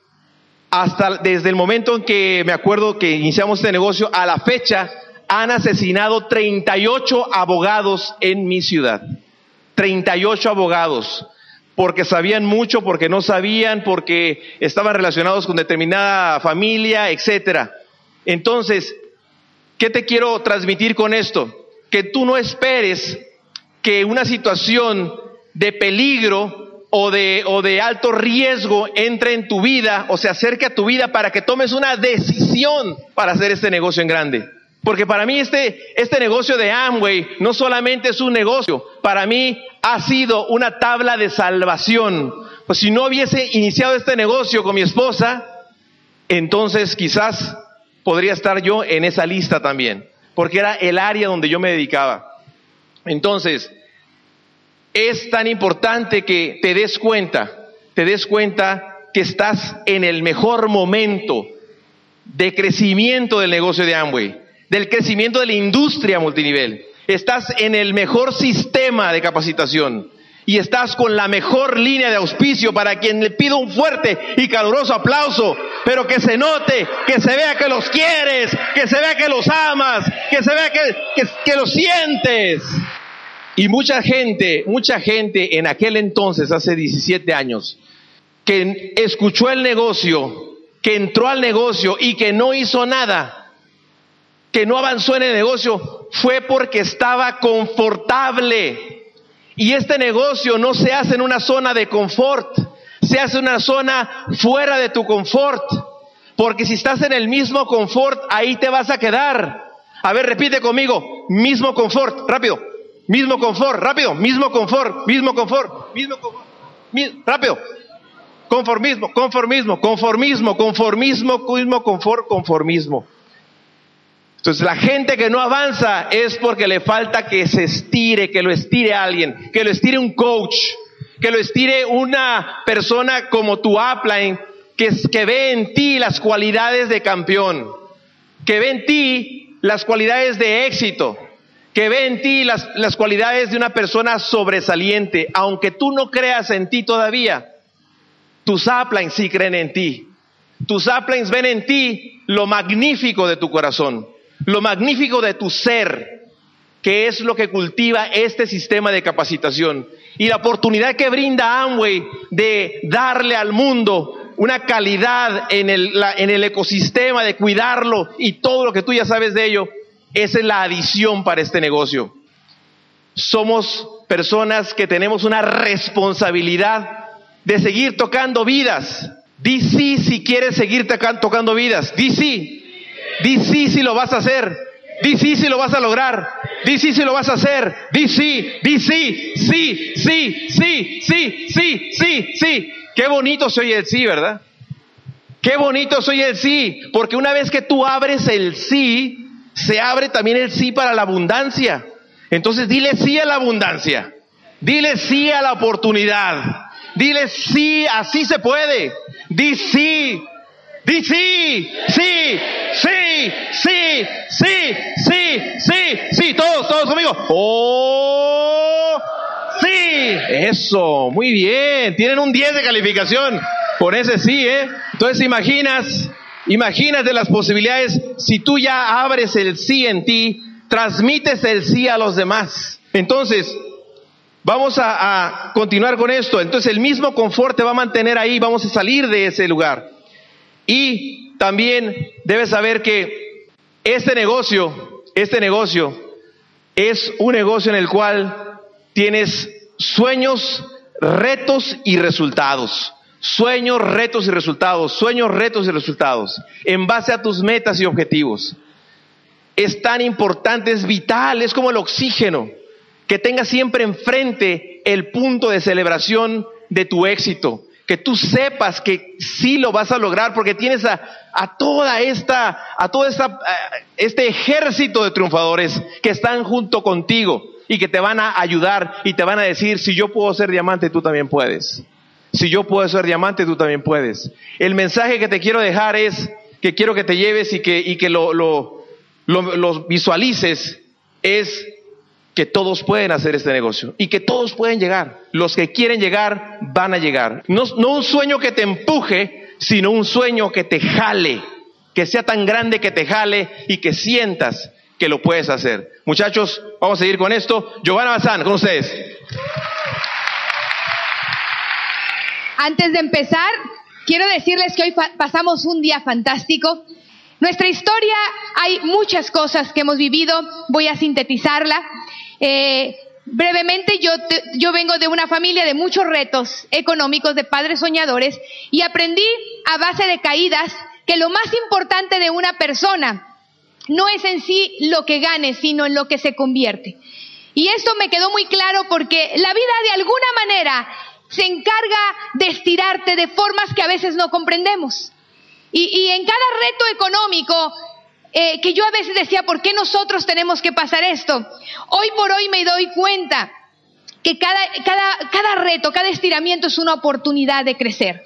hasta 0.72 1.18
desde 1.18 1.50
el 1.50 1.56
momento 1.56 1.96
en 1.98 2.04
que 2.04 2.44
me 2.46 2.54
acuerdo 2.54 2.98
que 2.98 3.12
iniciamos 3.12 3.60
este 3.60 3.72
negocio, 3.72 4.10
a 4.14 4.26
la 4.26 4.38
fecha 4.38 4.90
han 5.28 5.52
asesinado 5.52 6.28
38 6.28 7.34
abogados 7.34 8.16
en 8.22 8.48
mi 8.48 8.62
ciudad. 8.62 9.02
38 9.76 10.50
abogados 10.50 11.26
porque 11.80 12.04
sabían 12.04 12.44
mucho, 12.44 12.82
porque 12.82 13.08
no 13.08 13.22
sabían, 13.22 13.86
porque 13.86 14.44
estaban 14.60 14.94
relacionados 14.96 15.48
con 15.48 15.56
determinada 15.56 16.42
familia, 16.42 17.10
etcétera. 17.10 17.74
Entonces, 18.26 18.94
¿qué 19.78 19.90
te 19.90 20.04
quiero 20.04 20.42
transmitir 20.42 20.94
con 20.94 21.14
esto? 21.14 21.70
Que 21.90 22.04
tú 22.04 22.26
no 22.26 22.36
esperes 22.36 23.18
que 23.82 24.04
una 24.04 24.26
situación 24.26 25.22
de 25.54 25.72
peligro 25.72 26.84
o 26.90 27.12
de, 27.12 27.80
alto 27.82 28.12
riesgo 28.12 28.90
entre 28.94 29.34
en 29.34 29.48
tu 29.48 29.62
vida 29.62 30.06
o 30.10 30.18
se 30.18 30.28
acerque 30.28 30.66
a 30.66 30.76
tu 30.76 30.84
vida 30.84 31.14
para 31.14 31.32
que 31.32 31.42
tomes 31.42 31.72
una 31.72 31.96
decisión 31.96 32.98
para 33.14 33.32
hacer 33.32 33.54
este 33.54 33.72
negocio 33.72 34.02
en 34.02 34.10
grande. 34.10 34.50
Porque 34.84 35.08
para 35.08 35.26
mí 35.26 35.40
este, 35.40 35.80
este 35.96 36.20
negocio 36.20 36.58
de 36.58 36.72
Amway 36.72 37.38
no 37.40 37.54
solamente 37.54 38.10
es 38.10 38.20
un 38.20 38.34
negocio, 38.34 38.84
para 39.02 39.26
mí 39.26 39.58
ha 39.82 40.02
sido 40.02 40.48
una 40.48 40.80
tabla 40.80 41.18
de 41.18 41.30
salvación. 41.30 42.34
Pues 42.68 42.80
si 42.80 42.92
no 42.92 43.06
hubiese 43.06 43.50
iniciado 43.54 43.96
este 43.96 44.16
negocio 44.16 44.64
con 44.64 44.76
mi 44.76 44.82
esposa, 44.82 45.46
entonces 46.28 46.96
quizás 46.96 47.58
podría 48.04 48.34
estar 48.34 48.62
yo 48.62 48.84
en 48.84 49.04
esa 49.04 49.26
lista 49.26 49.62
también, 49.62 50.08
porque 50.36 50.60
era 50.60 50.76
el 50.76 50.98
área 50.98 51.28
donde 51.28 51.50
yo 51.50 51.60
me 51.60 51.72
dedicaba. 51.72 52.38
Entonces, 53.06 53.72
es 54.94 55.30
tan 55.30 55.48
importante 55.48 56.24
que 56.24 56.60
te 56.62 56.74
des 56.74 57.00
cuenta, 57.00 57.68
te 57.94 58.06
des 58.06 58.26
cuenta 58.26 58.98
que 59.14 59.22
estás 59.22 59.76
en 59.86 60.04
el 60.04 60.22
mejor 60.24 60.70
momento 60.70 61.46
de 62.26 62.54
crecimiento 62.54 63.40
del 63.40 63.50
negocio 63.50 63.86
de 63.86 63.96
Amway, 63.96 64.42
del 64.70 64.90
crecimiento 64.90 65.40
de 65.40 65.48
la 65.48 65.54
industria 65.54 66.20
multinivel. 66.20 66.86
Estás 67.10 67.51
en 67.58 67.74
el 67.74 67.96
mejor 67.96 68.36
sistema 68.36 69.12
de 69.12 69.20
capacitación 69.20 70.12
y 70.46 70.60
estás 70.60 70.96
con 70.96 71.16
la 71.16 71.28
mejor 71.28 71.80
línea 71.80 72.12
de 72.12 72.18
auspicio 72.18 72.72
para 72.72 73.00
quien 73.00 73.20
le 73.20 73.32
pido 73.32 73.58
un 73.58 73.72
fuerte 73.72 74.16
y 74.38 74.48
caluroso 74.48 74.94
aplauso, 74.94 75.58
pero 75.86 76.06
que 76.06 76.20
se 76.20 76.38
note, 76.38 76.88
que 77.08 77.20
se 77.20 77.36
vea 77.36 77.58
que 77.58 77.68
los 77.68 77.89
quieres, 77.89 78.56
que 78.75 78.86
se 78.86 79.00
vea 79.00 79.18
que 79.18 79.28
los 79.28 79.48
amas, 79.48 80.06
que 80.30 80.44
se 80.44 80.54
vea 80.54 80.72
que, 80.72 81.28
que, 81.46 81.56
los 81.56 81.74
sientes. 81.74 82.62
Y 83.56 83.70
mucha 83.70 84.04
gente, 84.04 84.63
mucha 84.68 85.00
gente 85.00 85.58
en 85.58 85.66
aquel 85.66 85.98
entonces, 85.98 86.51
hace 86.51 86.75
17 86.75 87.34
años, 87.34 87.80
que 88.46 88.94
escuchó 88.98 89.50
el 89.50 89.63
negocio, 89.63 90.60
que 90.84 90.96
entró 90.96 91.28
al 91.28 91.42
negocio 91.42 91.98
y 92.00 92.13
que 92.13 92.34
no 92.34 92.54
hizo 92.54 92.86
nada, 92.86 93.38
que 94.51 94.65
no 94.65 94.77
avanzó 94.77 95.15
en 95.15 95.24
el 95.24 95.34
negocio, 95.34 96.08
fue 96.12 96.41
porque 96.41 96.79
estaba 96.79 97.39
confortable 97.39 99.00
y 99.60 99.74
este 99.74 99.98
negocio 99.98 100.58
no 100.58 100.74
se 100.74 100.94
hace 100.94 101.15
en 101.15 101.22
una 101.22 101.41
zona 101.41 101.74
de 101.74 101.89
confort, 101.89 102.58
se 103.01 103.20
hace 103.20 103.39
en 103.39 103.44
una 103.44 103.60
zona 103.60 104.27
fuera 104.38 104.77
de 104.77 104.88
tu 104.88 105.06
confort. 105.06 105.63
Porque 106.38 106.65
si 106.65 106.75
estás 106.75 107.01
en 107.01 107.12
el 107.12 107.27
mismo 107.27 107.65
confort, 107.65 108.24
ahí 108.29 108.56
te 108.56 108.70
vas 108.70 108.89
a 108.89 108.98
quedar. 108.98 109.70
A 110.01 110.13
ver, 110.13 110.25
repite 110.27 110.62
conmigo, 110.62 111.25
mismo 111.27 111.74
confort, 111.74 112.29
rápido. 112.29 112.58
Mismo 113.08 113.38
confort, 113.38 113.82
rápido, 113.82 114.13
mismo 114.15 114.50
confort, 114.50 115.06
mismo 115.06 115.36
confort, 115.36 115.94
mismo 115.94 116.18
confort, 116.22 116.46
rápido. 117.25 117.58
Conformismo, 118.48 119.12
conformismo, 119.12 119.82
conformismo, 119.82 120.56
conformismo, 120.56 121.39
mismo 121.39 121.84
confort, 121.84 122.27
conformismo. 122.29 123.06
Entonces 124.39 124.63
la 124.63 124.77
gente 124.77 125.17
que 125.17 125.29
no 125.29 125.41
avanza 125.41 126.08
es 126.10 126.38
porque 126.38 126.65
le 126.65 126.79
falta 126.79 127.25
que 127.25 127.46
se 127.46 127.65
estire, 127.65 128.31
que 128.31 128.41
lo 128.41 128.51
estire 128.51 128.93
alguien, 128.93 129.51
que 129.51 129.65
lo 129.65 129.69
estire 129.69 130.00
un 130.00 130.13
coach, 130.13 130.55
que 131.19 131.29
lo 131.29 131.38
estire 131.38 131.86
una 131.86 132.62
persona 132.65 133.27
como 133.27 133.60
tu 133.60 133.77
upline, 133.77 134.39
que, 134.77 134.91
que 135.12 135.25
ve 135.25 135.51
en 135.51 135.74
ti 135.74 136.00
las 136.00 136.22
cualidades 136.22 136.88
de 136.88 137.01
campeón, 137.01 137.69
que 138.46 138.62
ve 138.62 138.69
en 138.69 138.86
ti 138.86 139.58
las 139.60 139.84
cualidades 139.84 140.39
de 140.39 140.67
éxito, 140.67 141.17
que 141.74 141.89
ve 141.89 142.08
en 142.08 142.22
ti 142.22 142.46
las, 142.46 142.65
las 142.75 142.96
cualidades 142.96 143.51
de 143.51 143.58
una 143.58 143.74
persona 143.74 144.19
sobresaliente, 144.19 145.27
aunque 145.34 145.72
tú 145.72 145.91
no 145.91 146.10
creas 146.10 146.50
en 146.50 146.69
ti 146.69 146.84
todavía, 146.84 147.46
tus 148.46 148.67
uplines 148.67 149.13
sí 149.13 149.29
creen 149.29 149.55
en 149.55 149.74
ti. 149.74 150.08
Tus 150.65 150.88
uplines 150.88 151.29
ven 151.29 151.46
en 151.46 151.65
ti 151.65 152.22
lo 152.27 152.48
magnífico 152.48 153.27
de 153.27 153.36
tu 153.36 153.51
corazón 153.51 154.08
lo 154.46 154.62
magnífico 154.62 155.22
de 155.22 155.34
tu 155.34 155.50
ser, 155.50 156.27
que 156.81 157.08
es 157.08 157.19
lo 157.19 157.36
que 157.36 157.50
cultiva 157.50 158.08
este 158.08 158.48
sistema 158.48 158.91
de 158.91 159.03
capacitación, 159.03 159.88
y 160.17 160.27
la 160.27 160.38
oportunidad 160.38 160.96
que 160.96 161.10
brinda 161.10 161.63
Amway 161.63 162.03
de 162.29 162.79
darle 162.84 163.36
al 163.36 163.51
mundo 163.51 164.34
una 164.38 164.60
calidad 164.62 165.48
en 165.50 165.69
el, 165.69 165.93
en 166.17 166.29
el 166.29 166.43
ecosistema, 166.43 167.24
de 167.24 167.36
cuidarlo 167.36 168.10
y 168.17 168.34
todo 168.34 168.65
lo 168.65 168.74
que 168.74 168.84
tú 168.84 168.93
ya 168.93 169.05
sabes 169.05 169.34
de 169.34 169.46
ello, 169.46 169.67
esa 170.13 170.39
es 170.39 170.46
la 170.46 170.63
adición 170.63 171.24
para 171.24 171.41
este 171.41 171.60
negocio. 171.60 172.13
Somos 173.15 173.88
personas 174.08 174.74
que 174.74 174.88
tenemos 174.88 175.25
una 175.25 175.41
responsabilidad 175.41 177.08
de 177.43 177.60
seguir 177.60 177.98
tocando 177.98 178.46
vidas. 178.46 179.12
Di 179.38 179.62
sí 179.62 179.98
si 179.98 180.24
quieres 180.24 180.55
seguir 180.55 180.88
tocando 180.88 181.53
vidas. 181.53 181.96
Di 181.96 182.12
sí. 182.12 182.59
Di 183.24 183.38
sí 183.40 183.68
si 183.68 183.82
lo 183.82 183.94
vas 183.94 184.14
a 184.14 184.18
hacer. 184.18 184.56
Di 185.02 185.18
sí 185.18 185.36
si 185.36 185.48
lo 185.48 185.58
vas 185.58 185.74
a 185.74 185.80
lograr. 185.80 186.28
Di 186.66 186.78
sí 186.78 186.94
si 186.94 187.04
lo 187.04 187.14
vas 187.14 187.30
a 187.30 187.34
hacer. 187.34 187.74
Di 187.92 188.08
sí, 188.08 188.54
di 188.62 188.80
sí, 188.80 189.34
sí, 189.36 189.94
sí, 189.96 190.48
sí, 190.50 191.02
sí, 191.02 191.50
sí, 191.50 191.92
sí, 191.94 192.34
sí. 192.36 192.74
Qué 192.96 193.08
bonito 193.08 193.50
soy 193.50 193.72
el 193.74 193.86
sí, 193.86 194.06
¿verdad? 194.06 194.42
Qué 195.42 195.56
bonito 195.56 196.02
soy 196.02 196.22
el 196.22 196.36
sí, 196.36 196.82
porque 196.92 197.16
una 197.16 197.32
vez 197.32 197.50
que 197.50 197.62
tú 197.62 197.86
abres 197.86 198.28
el 198.28 198.58
sí, 198.58 199.26
se 199.54 199.80
abre 199.80 200.10
también 200.10 200.36
el 200.36 200.52
sí 200.52 200.74
para 200.74 200.94
la 200.94 201.04
abundancia. 201.04 201.86
Entonces 202.30 202.68
dile 202.68 202.98
sí 202.98 203.18
a 203.20 203.26
la 203.26 203.36
abundancia. 203.36 204.14
Dile 204.60 204.98
sí 204.98 205.32
a 205.32 205.42
la 205.42 205.54
oportunidad. 205.54 206.68
Dile 206.96 207.30
sí, 207.30 207.86
así 207.88 208.26
se 208.26 208.40
puede. 208.40 208.92
Di 209.30 209.56
sí 209.56 210.22
Di 210.86 211.04
sí, 211.04 211.72
sí, 211.88 212.40
sí, 212.74 213.32
sí, 213.52 214.08
sí, 214.30 214.76
sí, 214.98 215.42
sí, 215.60 216.00
sí, 216.12 216.34
todos, 216.34 216.68
todos 216.68 216.86
conmigo. 216.86 217.16
Oh, 217.30 219.02
sí, 219.62 220.18
eso, 220.30 221.10
muy 221.12 221.32
bien, 221.32 221.96
tienen 221.96 222.20
un 222.20 222.32
10 222.32 222.56
de 222.56 222.62
calificación 222.62 223.40
por 223.78 223.96
ese 223.96 224.18
sí, 224.18 224.48
¿eh? 224.48 224.68
Entonces 224.94 225.24
imaginas, 225.24 226.10
imaginas 226.48 227.06
de 227.06 227.14
las 227.14 227.28
posibilidades, 227.28 228.02
si 228.18 228.40
tú 228.40 228.58
ya 228.58 229.02
abres 229.02 229.36
el 229.36 229.58
sí 229.58 229.86
en 229.86 230.06
ti, 230.06 230.44
transmites 230.70 231.44
el 231.44 231.64
sí 231.64 231.88
a 231.88 231.98
los 231.98 232.16
demás. 232.16 232.80
Entonces, 232.94 233.54
vamos 234.44 234.78
a, 234.78 235.50
a 235.50 235.54
continuar 235.54 235.98
con 235.98 236.10
esto. 236.10 236.42
Entonces 236.42 236.72
el 236.72 236.80
mismo 236.80 237.14
confort 237.14 237.56
te 237.56 237.64
va 237.64 237.72
a 237.72 237.76
mantener 237.76 238.18
ahí, 238.18 238.40
vamos 238.40 238.66
a 238.66 238.70
salir 238.70 239.08
de 239.08 239.28
ese 239.28 239.48
lugar. 239.48 239.99
Y 240.70 241.36
también 241.40 242.12
debes 242.26 242.52
saber 242.52 242.84
que 242.84 243.48
este 243.84 244.14
negocio, 244.14 245.04
este 245.16 245.40
negocio 245.40 246.00
es 246.76 247.12
un 247.18 247.34
negocio 247.34 247.72
en 247.72 247.76
el 247.76 247.90
cual 247.90 248.60
tienes 248.94 249.50
sueños, 249.80 250.64
retos 251.02 251.76
y 251.86 251.98
resultados. 251.98 252.94
Sueños, 253.20 253.82
retos 253.82 254.28
y 254.28 254.30
resultados. 254.30 254.94
Sueños, 254.94 255.32
retos 255.32 255.66
y 255.66 255.72
resultados. 255.72 256.40
En 256.66 256.86
base 256.86 257.14
a 257.14 257.24
tus 257.24 257.42
metas 257.42 257.82
y 257.82 257.86
objetivos. 257.86 258.56
Es 259.56 259.82
tan 259.82 260.02
importante, 260.02 260.72
es 260.72 260.86
vital, 260.86 261.42
es 261.42 261.56
como 261.56 261.72
el 261.72 261.78
oxígeno. 261.78 262.48
Que 263.08 263.18
tengas 263.18 263.48
siempre 263.48 263.84
enfrente 263.84 264.84
el 264.86 265.10
punto 265.10 265.50
de 265.50 265.62
celebración 265.62 266.46
de 266.70 266.86
tu 266.86 267.08
éxito 267.08 267.64
que 267.89 267.98
tú 267.98 268.15
sepas 268.15 268.79
que 268.81 269.15
sí 269.17 269.58
lo 269.58 269.72
vas 269.72 269.91
a 269.91 269.98
lograr 269.98 270.36
porque 270.36 270.53
tienes 270.53 270.86
a, 270.86 271.58
toda 271.58 272.00
esta, 272.01 272.55
a 272.77 272.88
todo 272.89 273.08
esta, 273.08 273.39
este 273.98 274.27
ejército 274.27 275.03
de 275.03 275.10
triunfadores 275.10 275.81
que 276.03 276.12
están 276.12 276.43
junto 276.43 276.84
contigo 276.84 277.43
y 277.67 277.79
que 277.79 277.88
te 277.88 278.00
van 278.00 278.19
a 278.19 278.39
ayudar 278.39 278.98
y 279.03 279.15
te 279.15 279.24
van 279.24 279.39
a 279.39 279.41
decir, 279.41 279.79
si 279.79 279.96
yo 279.96 280.13
puedo 280.13 280.31
ser 280.36 280.51
diamante, 280.51 280.91
tú 280.91 281.01
también 281.01 281.29
puedes. 281.29 281.81
Si 282.31 282.48
yo 282.48 282.63
puedo 282.65 282.88
ser 282.88 283.08
diamante, 283.08 283.43
tú 283.43 283.55
también 283.55 283.81
puedes. 283.81 284.31
El 284.60 284.75
mensaje 284.75 285.17
que 285.17 285.27
te 285.27 285.39
quiero 285.39 285.60
dejar 285.60 285.96
es 285.96 286.29
que 286.62 286.75
quiero 286.75 286.93
que 286.93 287.03
te 287.03 287.17
lleves 287.17 287.51
y 287.53 287.60
que, 287.60 287.79
y 287.79 287.96
que 287.96 288.10
lo, 288.10 288.36
lo, 288.36 288.86
lo 289.25 289.88
visualices 289.88 290.79
es 291.24 291.65
que 292.39 292.46
todos 292.46 292.84
pueden 292.84 293.12
hacer 293.12 293.36
este 293.36 293.51
negocio 293.51 293.96
y 293.98 294.08
que 294.08 294.22
todos 294.22 294.53
pueden 294.53 294.79
llegar. 294.79 295.24
Los 295.34 295.58
que 295.58 295.74
quieren 295.74 296.00
llegar 296.00 296.60
van 296.62 296.93
a 296.93 296.98
llegar. 296.98 297.43
No, 297.50 297.63
un 297.63 298.01
sueño 298.01 298.39
que 298.39 298.53
te 298.53 298.62
empuje, 298.62 299.55
sino 299.58 299.91
un 299.91 300.05
sueño 300.05 300.50
que 300.50 300.63
te 300.63 300.79
jale, 300.79 301.41
que 301.93 302.05
sea 302.05 302.24
tan 302.24 302.46
grande 302.46 302.79
que 302.79 302.91
te 302.91 303.05
jale 303.05 303.50
y 303.67 303.79
que 303.79 303.91
sientas 303.91 304.72
que 304.98 305.10
lo 305.10 305.22
puedes 305.22 305.50
hacer. 305.50 305.91
Muchachos, 306.05 306.62
vamos 306.79 306.98
a 306.98 307.01
seguir 307.01 307.17
con 307.17 307.34
esto. 307.34 307.74
Giovanna 307.84 308.12
Bazán, 308.12 308.41
con 308.43 308.53
ustedes. 308.53 308.89
Antes 312.55 312.93
de 312.93 313.00
empezar, 313.00 313.51
quiero 314.05 314.25
decirles 314.29 314.77
que 314.77 314.84
hoy 314.84 314.96
pasamos 315.17 315.65
un 315.65 315.81
día 315.81 316.00
fantástico. 316.00 316.86
Nuestra 317.41 317.67
historia, 317.67 318.15
hay 318.55 318.79
muchas 318.86 319.29
cosas 319.29 319.74
que 319.74 319.81
hemos 319.81 319.98
vivido, 319.98 320.41
voy 320.69 320.88
a 320.88 320.96
sintetizarla. 320.96 321.81
Eh, 322.39 322.96
brevemente, 323.25 324.00
yo, 324.00 324.12
yo 324.55 324.72
vengo 324.72 324.98
de 324.98 325.08
una 325.08 325.27
familia 325.27 325.65
de 325.65 325.74
muchos 325.74 326.05
retos 326.05 326.67
económicos, 326.72 327.36
de 327.36 327.43
padres 327.43 327.79
soñadores, 327.79 328.39
y 328.72 328.81
aprendí 328.81 329.27
a 329.65 329.77
base 329.77 330.05
de 330.05 330.19
caídas 330.19 330.74
que 331.05 331.17
lo 331.17 331.29
más 331.29 331.46
importante 331.65 332.19
de 332.19 332.29
una 332.29 332.58
persona 332.58 333.38
no 333.88 334.08
es 334.08 334.24
en 334.24 334.41
sí 334.41 334.77
lo 334.81 335.05
que 335.05 335.19
gane, 335.19 335.53
sino 335.55 335.86
en 335.86 335.96
lo 335.96 336.08
que 336.08 336.17
se 336.17 336.36
convierte. 336.36 336.98
Y 337.55 337.67
esto 337.69 337.96
me 337.96 338.10
quedó 338.10 338.29
muy 338.29 338.46
claro 338.46 338.84
porque 338.88 339.31
la 339.36 339.53
vida 339.53 339.74
de 339.84 339.91
alguna 339.91 340.27
manera 340.46 340.88
se 341.29 341.46
encarga 341.46 342.15
de 342.36 342.48
estirarte 342.48 343.15
de 343.15 343.27
formas 343.27 343.74
que 343.75 343.81
a 343.81 343.88
veces 343.88 344.15
no 344.15 344.29
comprendemos. 344.29 345.12
Y, 345.72 346.08
en 346.10 346.25
cada 346.25 346.38
reto 346.62 346.86
económico, 346.93 347.74
eh, 348.32 348.62
que 348.62 348.74
yo 348.74 348.86
a 348.86 348.92
veces 348.92 349.16
decía, 349.16 349.44
¿por 349.44 349.62
qué 349.62 349.74
nosotros 349.74 350.26
tenemos 350.26 350.62
que 350.62 350.72
pasar 350.72 351.04
esto? 351.04 351.46
Hoy 351.90 352.08
por 352.16 352.32
hoy 352.32 352.48
me 352.50 352.64
doy 352.64 352.88
cuenta 352.92 353.52
que 354.24 354.38
cada, 354.38 354.60
cada, 354.84 355.30
cada 355.32 355.56
reto, 355.56 355.92
cada 355.92 356.10
estiramiento 356.10 356.68
es 356.68 356.78
una 356.78 356.94
oportunidad 356.94 357.66
de 357.66 357.76
crecer. 357.76 358.26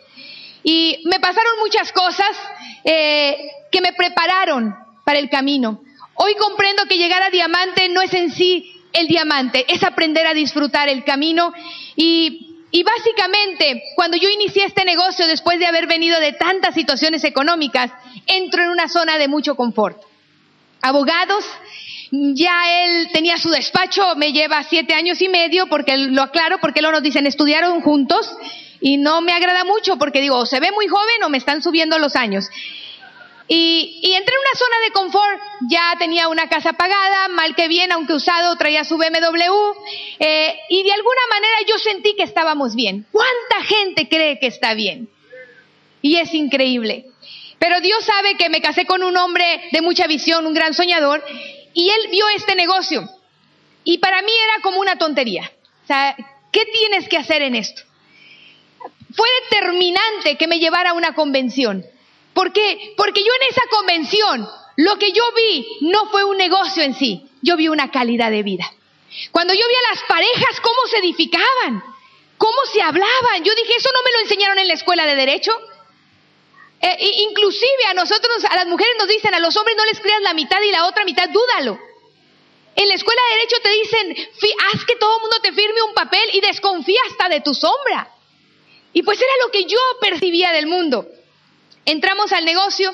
Y 0.63 1.01
me 1.05 1.19
pasaron 1.19 1.59
muchas 1.59 1.91
cosas 1.91 2.37
eh, 2.83 3.37
que 3.71 3.81
me 3.81 3.93
prepararon 3.93 4.75
para 5.05 5.19
el 5.19 5.29
camino. 5.29 5.81
Hoy 6.15 6.35
comprendo 6.35 6.85
que 6.85 6.97
llegar 6.97 7.21
a 7.23 7.29
diamante 7.29 7.89
no 7.89 8.01
es 8.01 8.13
en 8.13 8.31
sí 8.31 8.71
el 8.93 9.07
diamante, 9.07 9.65
es 9.67 9.83
aprender 9.83 10.27
a 10.27 10.33
disfrutar 10.33 10.87
el 10.87 11.03
camino 11.03 11.51
y 11.95 12.42
y 12.75 12.81
básicamente, 12.81 13.83
cuando 13.95 14.17
yo 14.17 14.27
inicié 14.29 14.65
este 14.65 14.83
negocio, 14.83 15.27
después 15.27 15.59
de 15.59 15.67
haber 15.67 15.85
venido 15.85 16.19
de 16.19 16.33
tantas 16.33 16.73
situaciones 16.73 17.23
económicas, 17.23 17.91
entro 18.25 18.63
en 18.63 18.69
una 18.69 18.89
zona 18.89 19.19
de 19.19 19.27
mucho 19.27 19.53
confort. 19.53 20.01
Abogados, 20.81 21.45
ya 22.09 22.83
él 22.83 23.09
tenía 23.13 23.37
su 23.37 23.51
despacho, 23.51 24.15
me 24.15 24.33
lleva 24.33 24.63
siete 24.63 24.95
años 24.95 25.21
y 25.21 25.29
medio, 25.29 25.67
porque 25.67 25.95
lo 25.97 26.23
aclaro, 26.23 26.57
porque 26.57 26.81
luego 26.81 26.93
nos 26.93 27.03
dicen, 27.03 27.27
estudiaron 27.27 27.81
juntos, 27.81 28.27
y 28.81 28.97
no 28.97 29.21
me 29.21 29.33
agrada 29.33 29.63
mucho, 29.65 29.97
porque 29.97 30.19
digo, 30.19 30.37
o 30.37 30.47
se 30.47 30.59
ve 30.59 30.71
muy 30.71 30.87
joven 30.87 31.23
o 31.23 31.29
me 31.29 31.37
están 31.37 31.61
subiendo 31.61 31.99
los 31.99 32.15
años. 32.15 32.49
Y, 33.47 33.99
entré 34.15 34.35
en 34.35 34.39
una 34.39 34.57
zona 34.57 34.79
de 34.85 34.91
confort, 34.91 35.41
ya 35.69 35.95
tenía 35.99 36.27
una 36.29 36.47
casa 36.47 36.73
pagada, 36.73 37.27
mal 37.27 37.55
que 37.55 37.67
bien, 37.67 37.91
aunque 37.91 38.13
usado, 38.13 38.55
traía 38.55 38.83
su 38.83 38.97
BMW, 38.97 39.73
eh, 40.19 40.59
y 40.69 40.83
de 40.83 40.91
alguna 40.93 41.21
manera 41.29 41.55
yo 41.67 41.77
sentí 41.77 42.15
que 42.15 42.23
estábamos 42.23 42.75
bien. 42.75 43.05
¿Cuánta 43.11 43.63
gente 43.65 44.07
cree 44.07 44.39
que 44.39 44.47
está 44.47 44.73
bien? 44.73 45.09
Y 46.01 46.17
es 46.17 46.33
increíble. 46.33 47.05
Pero 47.59 47.81
Dios 47.81 48.03
sabe 48.03 48.35
que 48.35 48.49
me 48.49 48.61
casé 48.61 48.85
con 48.85 49.03
un 49.03 49.15
hombre 49.17 49.69
de 49.71 49.81
mucha 49.81 50.07
visión, 50.07 50.45
un 50.45 50.53
gran 50.53 50.73
soñador, 50.73 51.23
y 51.73 51.89
él 51.89 52.07
vio 52.11 52.27
este 52.29 52.55
negocio. 52.55 53.09
Y 53.83 53.97
para 53.97 54.21
mí 54.21 54.31
era 54.31 54.61
como 54.61 54.79
una 54.79 54.97
tontería. 54.97 55.51
O 55.83 55.87
sea, 55.87 56.15
¿qué 56.51 56.65
tienes 56.65 57.09
que 57.09 57.17
hacer 57.17 57.41
en 57.41 57.55
esto? 57.55 57.81
Fue 59.15 59.27
determinante 59.49 60.37
que 60.37 60.47
me 60.47 60.59
llevara 60.59 60.91
a 60.91 60.93
una 60.93 61.13
convención. 61.13 61.85
¿Por 62.33 62.51
qué? 62.51 62.93
Porque 62.97 63.23
yo 63.23 63.31
en 63.41 63.49
esa 63.49 63.61
convención, 63.69 64.49
lo 64.77 64.97
que 64.97 65.11
yo 65.11 65.23
vi 65.35 65.67
no 65.81 66.09
fue 66.09 66.23
un 66.23 66.37
negocio 66.37 66.83
en 66.83 66.93
sí, 66.95 67.29
yo 67.41 67.55
vi 67.57 67.67
una 67.67 67.91
calidad 67.91 68.31
de 68.31 68.43
vida. 68.43 68.71
Cuando 69.31 69.53
yo 69.53 69.67
vi 69.67 69.75
a 69.75 69.93
las 69.93 70.03
parejas, 70.03 70.59
cómo 70.61 70.87
se 70.89 70.97
edificaban, 70.97 71.83
cómo 72.37 72.65
se 72.71 72.81
hablaban, 72.81 73.43
yo 73.43 73.53
dije, 73.55 73.75
eso 73.77 73.89
no 73.93 74.01
me 74.03 74.11
lo 74.11 74.19
enseñaron 74.19 74.59
en 74.59 74.67
la 74.67 74.73
escuela 74.73 75.05
de 75.05 75.15
derecho. 75.15 75.51
Eh, 76.81 76.97
inclusive 77.29 77.85
a 77.87 77.93
nosotros, 77.93 78.43
a 78.45 78.55
las 78.55 78.67
mujeres 78.67 78.95
nos 78.97 79.07
dicen, 79.07 79.33
a 79.33 79.39
los 79.39 79.55
hombres 79.55 79.77
no 79.77 79.85
les 79.85 79.99
creas 79.99 80.21
la 80.21 80.33
mitad 80.33 80.61
y 80.61 80.71
la 80.71 80.87
otra 80.87 81.05
mitad, 81.05 81.29
dúdalo. 81.29 81.79
En 82.75 82.87
la 82.87 82.95
escuela 82.95 83.21
de 83.29 83.35
derecho 83.35 83.57
te 83.61 83.69
dicen, 83.69 84.29
haz 84.73 84.85
que 84.85 84.95
todo 84.95 85.15
el 85.17 85.21
mundo 85.21 85.37
te 85.41 85.53
firme 85.53 85.81
un 85.83 85.93
papel 85.93 86.23
y 86.33 86.41
desconfía 86.41 86.99
hasta 87.09 87.29
de 87.29 87.41
tu 87.41 87.53
sombra. 87.53 88.09
Y 88.93 89.03
pues 89.03 89.19
era 89.21 89.31
lo 89.45 89.51
que 89.51 89.65
yo 89.65 89.77
percibía 90.01 90.51
del 90.51 90.65
mundo. 90.67 91.07
Entramos 91.85 92.31
al 92.31 92.45
negocio 92.45 92.93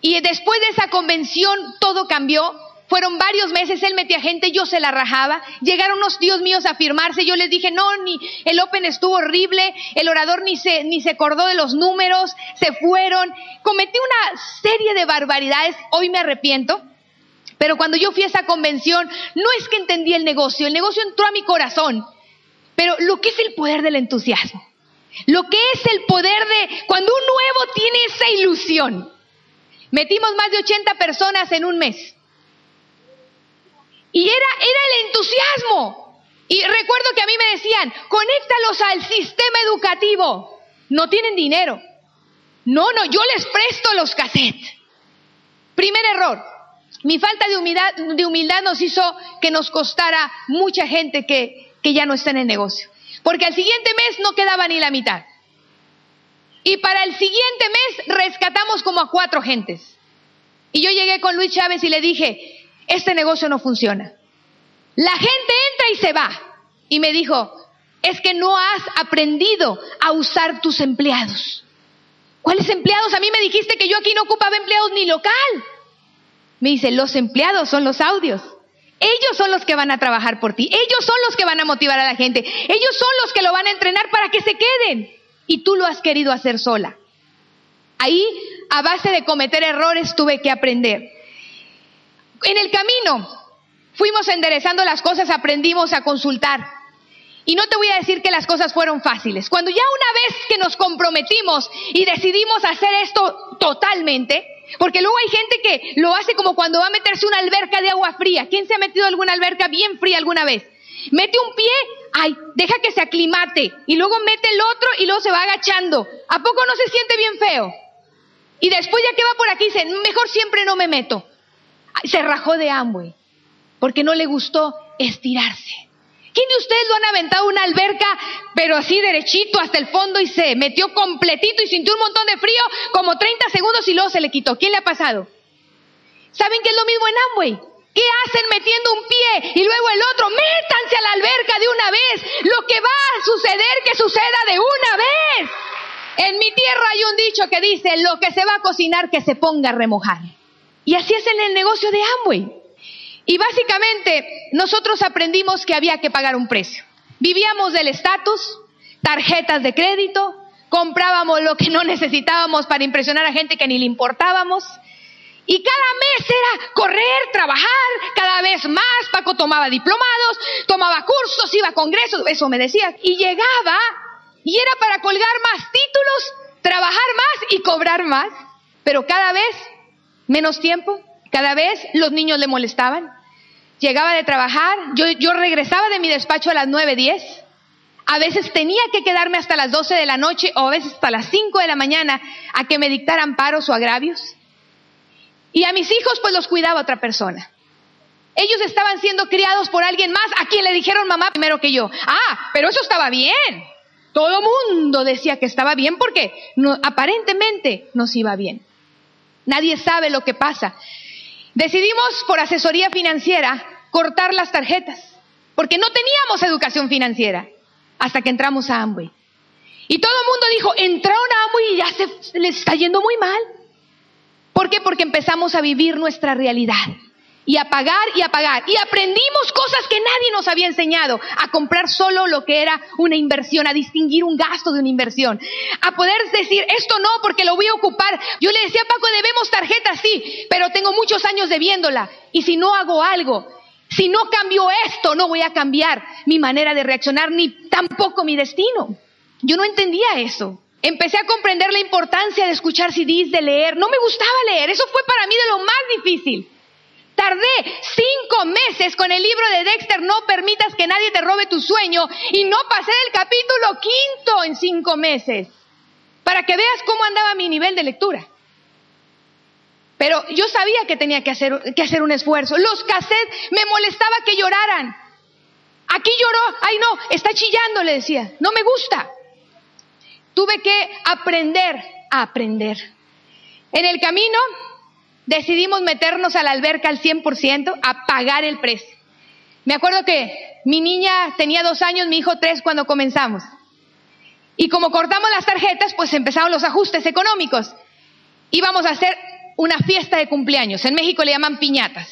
y 0.00 0.20
después 0.20 0.60
de 0.60 0.68
esa 0.68 0.88
convención 0.88 1.58
todo 1.80 2.06
cambió. 2.06 2.54
Fueron 2.88 3.18
varios 3.18 3.50
meses, 3.50 3.82
él 3.82 3.94
metía 3.94 4.20
gente, 4.20 4.52
yo 4.52 4.64
se 4.64 4.78
la 4.78 4.92
rajaba. 4.92 5.42
Llegaron 5.60 5.98
unos 5.98 6.20
tíos 6.20 6.40
míos 6.40 6.66
a 6.66 6.76
firmarse, 6.76 7.24
yo 7.24 7.34
les 7.34 7.50
dije, 7.50 7.72
no, 7.72 7.96
ni 8.04 8.16
el 8.44 8.60
Open 8.60 8.84
estuvo 8.84 9.16
horrible, 9.16 9.74
el 9.96 10.08
orador 10.08 10.42
ni 10.42 10.56
se, 10.56 10.84
ni 10.84 11.00
se 11.00 11.10
acordó 11.10 11.46
de 11.46 11.54
los 11.54 11.74
números, 11.74 12.32
se 12.54 12.72
fueron. 12.74 13.28
Cometí 13.62 13.98
una 13.98 14.40
serie 14.62 14.94
de 14.94 15.04
barbaridades, 15.04 15.74
hoy 15.90 16.10
me 16.10 16.18
arrepiento. 16.18 16.80
Pero 17.58 17.76
cuando 17.76 17.96
yo 17.96 18.12
fui 18.12 18.22
a 18.22 18.26
esa 18.26 18.46
convención, 18.46 19.08
no 19.34 19.44
es 19.58 19.68
que 19.68 19.78
entendí 19.78 20.14
el 20.14 20.24
negocio, 20.24 20.68
el 20.68 20.72
negocio 20.72 21.02
entró 21.02 21.26
a 21.26 21.32
mi 21.32 21.42
corazón. 21.42 22.06
Pero 22.76 22.94
lo 23.00 23.20
que 23.20 23.30
es 23.30 23.38
el 23.40 23.54
poder 23.54 23.82
del 23.82 23.96
entusiasmo. 23.96 24.62
Lo 25.24 25.44
que 25.44 25.58
es 25.72 25.86
el 25.86 26.04
poder 26.04 26.46
de 26.46 26.84
cuando 26.86 27.12
un 27.12 27.20
nuevo 27.20 27.72
tiene 27.74 27.98
esa 28.06 28.28
ilusión. 28.30 29.12
Metimos 29.90 30.34
más 30.36 30.50
de 30.50 30.58
80 30.58 30.94
personas 30.94 31.50
en 31.52 31.64
un 31.64 31.78
mes. 31.78 32.14
Y 34.12 34.28
era, 34.28 34.46
era 34.60 34.80
el 34.90 35.06
entusiasmo. 35.06 36.22
Y 36.48 36.60
recuerdo 36.62 37.10
que 37.14 37.22
a 37.22 37.26
mí 37.26 37.32
me 37.38 37.56
decían, 37.56 37.92
conéctalos 38.08 38.80
al 38.82 39.02
sistema 39.06 39.58
educativo. 39.64 40.60
No 40.90 41.08
tienen 41.08 41.34
dinero. 41.34 41.80
No, 42.66 42.92
no, 42.92 43.04
yo 43.06 43.20
les 43.34 43.46
presto 43.46 43.94
los 43.94 44.14
cassettes. 44.14 44.70
Primer 45.74 46.04
error. 46.04 46.42
Mi 47.04 47.18
falta 47.18 47.48
de 47.48 47.56
humildad, 47.56 47.94
de 47.94 48.26
humildad 48.26 48.62
nos 48.62 48.80
hizo 48.80 49.02
que 49.40 49.50
nos 49.50 49.70
costara 49.70 50.30
mucha 50.48 50.86
gente 50.86 51.26
que, 51.26 51.72
que 51.82 51.94
ya 51.94 52.06
no 52.06 52.14
está 52.14 52.30
en 52.30 52.38
el 52.38 52.46
negocio 52.46 52.90
porque 53.26 53.44
al 53.44 53.56
siguiente 53.56 53.90
mes 53.92 54.20
no 54.20 54.34
quedaba 54.36 54.68
ni 54.68 54.78
la 54.78 54.92
mitad. 54.92 55.24
Y 56.62 56.76
para 56.76 57.02
el 57.02 57.12
siguiente 57.16 57.64
mes 57.68 58.06
rescatamos 58.06 58.84
como 58.84 59.00
a 59.00 59.10
cuatro 59.10 59.42
gentes. 59.42 59.96
Y 60.70 60.80
yo 60.80 60.90
llegué 60.92 61.20
con 61.20 61.34
Luis 61.34 61.52
Chávez 61.52 61.82
y 61.82 61.88
le 61.88 62.00
dije, 62.00 62.68
este 62.86 63.16
negocio 63.16 63.48
no 63.48 63.58
funciona. 63.58 64.12
La 64.94 65.10
gente 65.10 65.28
entra 65.72 65.90
y 65.92 65.96
se 65.96 66.12
va. 66.12 66.40
Y 66.88 67.00
me 67.00 67.10
dijo, 67.10 67.52
es 68.00 68.20
que 68.20 68.32
no 68.32 68.56
has 68.56 68.82
aprendido 68.94 69.76
a 70.00 70.12
usar 70.12 70.60
tus 70.60 70.78
empleados. 70.78 71.64
¿Cuáles 72.42 72.68
empleados? 72.68 73.12
A 73.12 73.18
mí 73.18 73.28
me 73.32 73.40
dijiste 73.40 73.76
que 73.76 73.88
yo 73.88 73.98
aquí 73.98 74.14
no 74.14 74.22
ocupaba 74.22 74.56
empleados 74.56 74.92
ni 74.92 75.04
local. 75.04 75.64
Me 76.60 76.68
dice, 76.68 76.92
los 76.92 77.16
empleados 77.16 77.70
son 77.70 77.82
los 77.82 78.00
audios. 78.00 78.40
Ellos 78.98 79.36
son 79.36 79.50
los 79.50 79.64
que 79.64 79.74
van 79.74 79.90
a 79.90 79.98
trabajar 79.98 80.40
por 80.40 80.54
ti. 80.54 80.68
Ellos 80.72 81.04
son 81.04 81.16
los 81.26 81.36
que 81.36 81.44
van 81.44 81.60
a 81.60 81.64
motivar 81.64 81.98
a 81.98 82.04
la 82.04 82.16
gente. 82.16 82.40
Ellos 82.40 82.96
son 82.98 83.08
los 83.22 83.32
que 83.32 83.42
lo 83.42 83.52
van 83.52 83.66
a 83.66 83.70
entrenar 83.70 84.10
para 84.10 84.30
que 84.30 84.40
se 84.40 84.54
queden. 84.54 85.10
Y 85.46 85.64
tú 85.64 85.76
lo 85.76 85.84
has 85.84 86.00
querido 86.00 86.32
hacer 86.32 86.58
sola. 86.58 86.96
Ahí, 87.98 88.26
a 88.70 88.82
base 88.82 89.10
de 89.10 89.24
cometer 89.24 89.62
errores, 89.62 90.14
tuve 90.16 90.40
que 90.40 90.50
aprender. 90.50 91.12
En 92.42 92.58
el 92.58 92.70
camino, 92.70 93.28
fuimos 93.94 94.28
enderezando 94.28 94.84
las 94.84 95.02
cosas, 95.02 95.30
aprendimos 95.30 95.92
a 95.92 96.02
consultar. 96.02 96.66
Y 97.44 97.54
no 97.54 97.66
te 97.68 97.76
voy 97.76 97.88
a 97.88 97.96
decir 97.96 98.22
que 98.22 98.30
las 98.30 98.46
cosas 98.46 98.74
fueron 98.74 99.02
fáciles. 99.02 99.48
Cuando 99.48 99.70
ya 99.70 99.76
una 99.76 100.20
vez 100.20 100.46
que 100.48 100.58
nos 100.58 100.76
comprometimos 100.76 101.70
y 101.94 102.04
decidimos 102.04 102.64
hacer 102.64 102.92
esto 103.02 103.56
totalmente, 103.60 104.55
porque 104.78 105.00
luego 105.00 105.16
hay 105.18 105.28
gente 105.28 105.60
que 105.62 106.00
lo 106.00 106.14
hace 106.14 106.34
como 106.34 106.54
cuando 106.54 106.80
va 106.80 106.88
a 106.88 106.90
meterse 106.90 107.26
una 107.26 107.38
alberca 107.38 107.80
de 107.80 107.90
agua 107.90 108.14
fría. 108.14 108.48
¿Quién 108.48 108.66
se 108.66 108.74
ha 108.74 108.78
metido 108.78 109.06
alguna 109.06 109.32
alberca 109.32 109.68
bien 109.68 109.98
fría 109.98 110.18
alguna 110.18 110.44
vez? 110.44 110.64
Mete 111.12 111.38
un 111.38 111.54
pie, 111.54 111.72
ay, 112.12 112.36
deja 112.54 112.74
que 112.82 112.92
se 112.92 113.00
aclimate. 113.00 113.72
Y 113.86 113.96
luego 113.96 114.18
mete 114.20 114.48
el 114.52 114.60
otro 114.60 114.88
y 114.98 115.06
luego 115.06 115.20
se 115.20 115.30
va 115.30 115.42
agachando. 115.42 116.06
¿A 116.28 116.42
poco 116.42 116.66
no 116.66 116.76
se 116.76 116.90
siente 116.90 117.16
bien 117.16 117.38
feo? 117.38 117.74
Y 118.60 118.70
después 118.70 119.02
ya 119.02 119.16
que 119.16 119.22
va 119.22 119.36
por 119.36 119.48
aquí 119.50 119.64
dice, 119.66 119.84
mejor 119.84 120.28
siempre 120.28 120.64
no 120.64 120.76
me 120.76 120.88
meto. 120.88 121.26
Se 122.04 122.22
rajó 122.22 122.56
de 122.56 122.70
hambre 122.70 123.14
porque 123.78 124.04
no 124.04 124.14
le 124.14 124.26
gustó 124.26 124.74
estirarse. 124.98 125.85
¿Quién 126.36 126.48
de 126.50 126.56
ustedes 126.58 126.88
lo 126.90 126.96
han 126.96 127.04
aventado 127.06 127.46
una 127.46 127.62
alberca, 127.62 128.06
pero 128.54 128.76
así 128.76 129.00
derechito 129.00 129.58
hasta 129.58 129.78
el 129.78 129.86
fondo 129.86 130.20
y 130.20 130.26
se 130.26 130.54
metió 130.54 130.92
completito 130.92 131.62
y 131.62 131.66
sintió 131.66 131.94
un 131.94 132.00
montón 132.00 132.26
de 132.26 132.36
frío, 132.36 132.62
como 132.92 133.16
30 133.16 133.48
segundos 133.48 133.88
y 133.88 133.94
luego 133.94 134.10
se 134.10 134.20
le 134.20 134.30
quitó? 134.30 134.58
¿Quién 134.58 134.72
le 134.72 134.76
ha 134.76 134.84
pasado? 134.84 135.26
¿Saben 136.32 136.60
que 136.62 136.68
es 136.68 136.76
lo 136.76 136.84
mismo 136.84 137.08
en 137.08 137.14
Amway? 137.24 137.60
¿Qué 137.94 138.02
hacen 138.26 138.44
metiendo 138.50 138.92
un 138.92 139.08
pie 139.08 139.52
y 139.54 139.64
luego 139.64 139.88
el 139.88 140.00
otro? 140.12 140.28
Métanse 140.28 140.96
a 140.98 141.00
la 141.00 141.12
alberca 141.12 141.58
de 141.58 141.68
una 141.70 141.90
vez. 141.90 142.22
Lo 142.42 142.66
que 142.66 142.80
va 142.80 142.98
a 143.16 143.24
suceder, 143.24 143.76
que 143.86 143.94
suceda 143.96 144.40
de 144.46 144.58
una 144.58 144.96
vez. 144.98 145.50
En 146.18 146.38
mi 146.38 146.52
tierra 146.52 146.84
hay 146.92 147.04
un 147.12 147.16
dicho 147.16 147.48
que 147.48 147.62
dice, 147.62 147.96
lo 147.96 148.20
que 148.20 148.30
se 148.32 148.44
va 148.44 148.56
a 148.56 148.60
cocinar, 148.60 149.08
que 149.08 149.22
se 149.22 149.36
ponga 149.36 149.70
a 149.70 149.72
remojar. 149.72 150.18
Y 150.84 150.96
así 150.96 151.14
es 151.14 151.26
en 151.26 151.40
el 151.40 151.54
negocio 151.54 151.90
de 151.90 152.02
Amway. 152.20 152.55
Y 153.26 153.38
básicamente 153.38 154.48
nosotros 154.52 155.02
aprendimos 155.02 155.66
que 155.66 155.74
había 155.74 155.98
que 155.98 156.10
pagar 156.10 156.36
un 156.36 156.46
precio. 156.46 156.84
Vivíamos 157.18 157.72
del 157.72 157.88
estatus, 157.88 158.40
tarjetas 159.02 159.62
de 159.62 159.74
crédito, 159.74 160.34
comprábamos 160.68 161.40
lo 161.42 161.56
que 161.56 161.70
no 161.70 161.82
necesitábamos 161.82 162.66
para 162.66 162.84
impresionar 162.84 163.26
a 163.26 163.32
gente 163.32 163.56
que 163.56 163.66
ni 163.66 163.78
le 163.78 163.84
importábamos. 163.84 164.64
Y 165.46 165.62
cada 165.62 165.94
mes 166.00 166.28
era 166.28 166.72
correr, 166.72 167.30
trabajar, 167.32 167.90
cada 168.14 168.42
vez 168.42 168.64
más. 168.68 168.82
Paco 169.12 169.34
tomaba 169.34 169.70
diplomados, 169.70 170.38
tomaba 170.66 171.04
cursos, 171.04 171.52
iba 171.54 171.68
a 171.68 171.72
congresos, 171.72 172.22
eso 172.26 172.48
me 172.48 172.58
decía. 172.58 172.96
Y 173.02 173.16
llegaba 173.16 173.78
y 174.44 174.56
era 174.56 174.72
para 174.78 175.00
colgar 175.00 175.36
más 175.52 175.70
títulos, 175.72 176.34
trabajar 176.62 177.08
más 177.16 177.50
y 177.50 177.62
cobrar 177.62 178.04
más. 178.04 178.28
Pero 178.84 179.06
cada 179.06 179.32
vez 179.32 179.56
menos 180.26 180.60
tiempo, 180.60 181.00
cada 181.32 181.54
vez 181.54 181.80
los 181.94 182.12
niños 182.12 182.38
le 182.38 182.46
molestaban. 182.46 183.15
Llegaba 183.78 184.14
de 184.14 184.24
trabajar, 184.24 184.78
yo, 184.94 185.32
regresaba 185.34 185.88
de 185.90 185.98
mi 185.98 186.08
despacho 186.08 186.50
a 186.50 186.54
las 186.54 186.66
9, 186.66 186.96
10. 186.96 187.22
A 188.06 188.18
veces 188.18 188.52
tenía 188.52 188.82
que 188.92 189.02
quedarme 189.02 189.36
hasta 189.36 189.56
las 189.56 189.70
12 189.70 189.94
de 189.94 190.06
la 190.06 190.16
noche 190.16 190.52
o 190.54 190.68
a 190.68 190.70
veces 190.70 190.94
hasta 190.94 191.10
las 191.10 191.26
5 191.26 191.58
de 191.58 191.66
la 191.66 191.76
mañana 191.76 192.20
a 192.54 192.64
que 192.64 192.78
me 192.78 192.88
dictaran 192.88 193.36
paros 193.36 193.68
o 193.68 193.74
agravios. 193.74 194.22
Y 195.52 195.64
a 195.64 195.72
mis 195.72 195.90
hijos 195.90 196.20
pues 196.20 196.32
los 196.32 196.48
cuidaba 196.48 196.80
otra 196.80 197.00
persona. 197.00 197.50
Ellos 198.34 198.60
estaban 198.64 199.00
siendo 199.00 199.28
criados 199.28 199.68
por 199.70 199.82
alguien 199.82 200.12
más 200.12 200.26
a 200.40 200.46
quien 200.46 200.64
le 200.64 200.72
dijeron 200.72 201.08
mamá 201.08 201.30
primero 201.30 201.60
que 201.60 201.72
yo. 201.72 201.90
Ah, 202.06 202.50
pero 202.52 202.68
eso 202.68 202.80
estaba 202.82 203.10
bien. 203.10 203.64
Todo 204.12 204.40
mundo 204.40 205.04
decía 205.04 205.38
que 205.38 205.46
estaba 205.46 205.74
bien 205.74 205.96
porque 205.98 206.32
no, 206.54 206.78
aparentemente 206.82 207.88
nos 207.94 208.14
iba 208.16 208.36
bien. 208.36 208.64
Nadie 209.46 209.76
sabe 209.76 210.10
lo 210.10 210.22
que 210.22 210.34
pasa. 210.34 210.74
Decidimos 211.56 212.22
por 212.26 212.38
asesoría 212.38 212.90
financiera 212.90 213.64
cortar 213.90 214.34
las 214.34 214.52
tarjetas 214.52 215.00
porque 215.54 215.78
no 215.78 215.86
teníamos 215.90 216.42
educación 216.42 216.90
financiera 216.90 217.48
hasta 217.98 218.20
que 218.20 218.28
entramos 218.28 218.68
a 218.68 218.82
Amway. 218.82 219.10
Y 219.88 219.98
todo 219.98 220.12
el 220.12 220.26
mundo 220.26 220.46
dijo, 220.54 220.72
entraron 220.76 221.28
a 221.32 221.44
Amway 221.46 221.72
y 221.72 221.76
ya 221.78 222.20
se 222.20 222.38
les 222.38 222.58
está 222.58 222.74
yendo 222.74 223.00
muy 223.00 223.16
mal. 223.16 223.40
¿Por 224.52 224.68
qué? 224.68 224.82
Porque 224.82 225.04
empezamos 225.04 225.54
a 225.54 225.62
vivir 225.62 225.96
nuestra 225.96 226.34
realidad 226.34 226.74
y 227.46 227.56
a 227.56 227.64
pagar 227.70 228.08
y 228.14 228.22
a 228.22 228.28
pagar. 228.28 228.64
Y 228.66 228.76
aprendimos 228.76 229.52
cosas 229.54 229.86
que 229.88 229.98
nadie 229.98 230.32
nos 230.32 230.48
había 230.48 230.66
enseñado, 230.66 231.20
a 231.38 231.48
comprar 231.50 231.88
solo 231.88 232.26
lo 232.26 232.44
que 232.44 232.60
era 232.60 232.80
una 232.98 233.16
inversión, 233.16 233.66
a 233.66 233.72
distinguir 233.72 234.24
un 234.24 234.36
gasto 234.36 234.72
de 234.72 234.80
una 234.80 234.88
inversión, 234.88 235.40
a 235.80 235.92
poder 235.92 236.16
decir, 236.32 236.64
esto 236.76 236.98
no, 236.98 237.08
porque 237.22 237.44
lo 237.44 237.54
voy 237.54 237.68
a 237.68 237.74
ocupar. 237.74 238.20
Yo 238.40 238.50
le 238.50 238.60
decía 238.60 238.82
a 238.82 238.88
Paco, 238.88 239.06
debemos 239.06 239.50
tarjeta, 239.50 239.96
sí, 239.96 240.46
pero 240.50 240.70
tengo 240.70 240.92
muchos 240.92 241.24
años 241.24 241.48
debiéndola. 241.48 242.10
Y 242.32 242.42
si 242.42 242.56
no 242.56 242.74
hago 242.74 243.02
algo, 243.02 243.46
si 243.88 244.08
no 244.08 244.28
cambio 244.28 244.68
esto, 244.84 245.14
no 245.14 245.28
voy 245.28 245.42
a 245.42 245.52
cambiar 245.52 246.02
mi 246.26 246.38
manera 246.38 246.74
de 246.74 246.82
reaccionar, 246.82 247.30
ni 247.30 247.68
tampoco 247.68 248.24
mi 248.24 248.36
destino. 248.36 248.96
Yo 249.42 249.56
no 249.56 249.64
entendía 249.64 250.06
eso. 250.16 250.60
Empecé 250.82 251.18
a 251.18 251.26
comprender 251.26 251.72
la 251.72 251.78
importancia 251.78 252.46
de 252.46 252.52
escuchar 252.52 252.92
CDs, 252.92 253.30
de 253.30 253.42
leer. 253.42 253.76
No 253.76 253.88
me 253.88 253.98
gustaba 253.98 254.30
leer, 254.48 254.70
eso 254.70 254.84
fue 254.90 255.02
para 255.06 255.26
mí 255.26 255.34
de 255.34 255.50
lo 255.50 255.58
más 255.58 256.04
difícil. 256.04 256.48
Tardé 257.16 257.80
cinco 257.96 258.44
meses 258.44 258.94
con 258.94 259.10
el 259.10 259.22
libro 259.22 259.48
de 259.48 259.64
Dexter, 259.64 260.02
no 260.02 260.26
permitas 260.26 260.74
que 260.76 260.86
nadie 260.86 261.10
te 261.10 261.22
robe 261.22 261.46
tu 261.46 261.60
sueño, 261.60 262.06
y 262.30 262.44
no 262.44 262.58
pasé 262.68 262.92
el 263.06 263.12
capítulo 263.12 263.80
quinto 263.80 264.44
en 264.44 264.54
cinco 264.54 264.96
meses, 264.96 265.48
para 266.22 266.42
que 266.44 266.56
veas 266.56 266.82
cómo 266.84 267.02
andaba 267.04 267.34
mi 267.34 267.48
nivel 267.48 267.74
de 267.74 267.84
lectura. 267.84 268.26
Pero 269.96 270.22
yo 270.28 270.46
sabía 270.48 270.86
que 270.86 270.98
tenía 270.98 271.24
que 271.24 271.30
hacer, 271.30 271.72
que 271.74 271.82
hacer 271.82 272.02
un 272.02 272.12
esfuerzo. 272.12 272.58
Los 272.58 272.84
cassettes 272.84 273.50
me 273.50 273.64
molestaba 273.64 274.16
que 274.26 274.36
lloraran. 274.36 274.94
Aquí 275.88 276.10
lloró, 276.20 276.58
ay 276.60 276.78
no, 276.78 276.98
está 277.08 277.32
chillando, 277.32 277.82
le 277.82 277.94
decía, 277.94 278.32
no 278.40 278.52
me 278.52 278.62
gusta. 278.62 279.10
Tuve 280.34 280.60
que 280.60 280.98
aprender 281.06 281.82
a 282.10 282.22
aprender. 282.22 282.76
En 283.72 283.86
el 283.86 283.98
camino 284.00 284.38
decidimos 285.26 285.82
meternos 285.82 286.36
a 286.36 286.42
la 286.42 286.52
alberca 286.52 286.88
al 286.88 287.00
100%, 287.00 287.78
a 287.82 288.06
pagar 288.06 288.44
el 288.44 288.58
precio. 288.58 288.96
Me 289.64 289.74
acuerdo 289.74 290.04
que 290.04 290.32
mi 290.64 290.80
niña 290.80 291.34
tenía 291.36 291.62
dos 291.62 291.82
años, 291.82 292.06
mi 292.06 292.18
hijo 292.18 292.38
tres 292.38 292.62
cuando 292.62 292.86
comenzamos. 292.86 293.42
Y 294.56 294.68
como 294.68 294.90
cortamos 294.90 295.28
las 295.30 295.44
tarjetas, 295.44 295.94
pues 295.94 296.14
empezaron 296.14 296.50
los 296.50 296.64
ajustes 296.64 297.04
económicos. 297.04 297.74
Íbamos 298.50 298.86
a 298.86 298.90
hacer 298.90 299.16
una 299.56 299.78
fiesta 299.78 300.16
de 300.16 300.28
cumpleaños. 300.28 300.84
En 300.84 300.94
México 300.94 301.24
le 301.24 301.32
llaman 301.32 301.58
piñatas. 301.58 302.08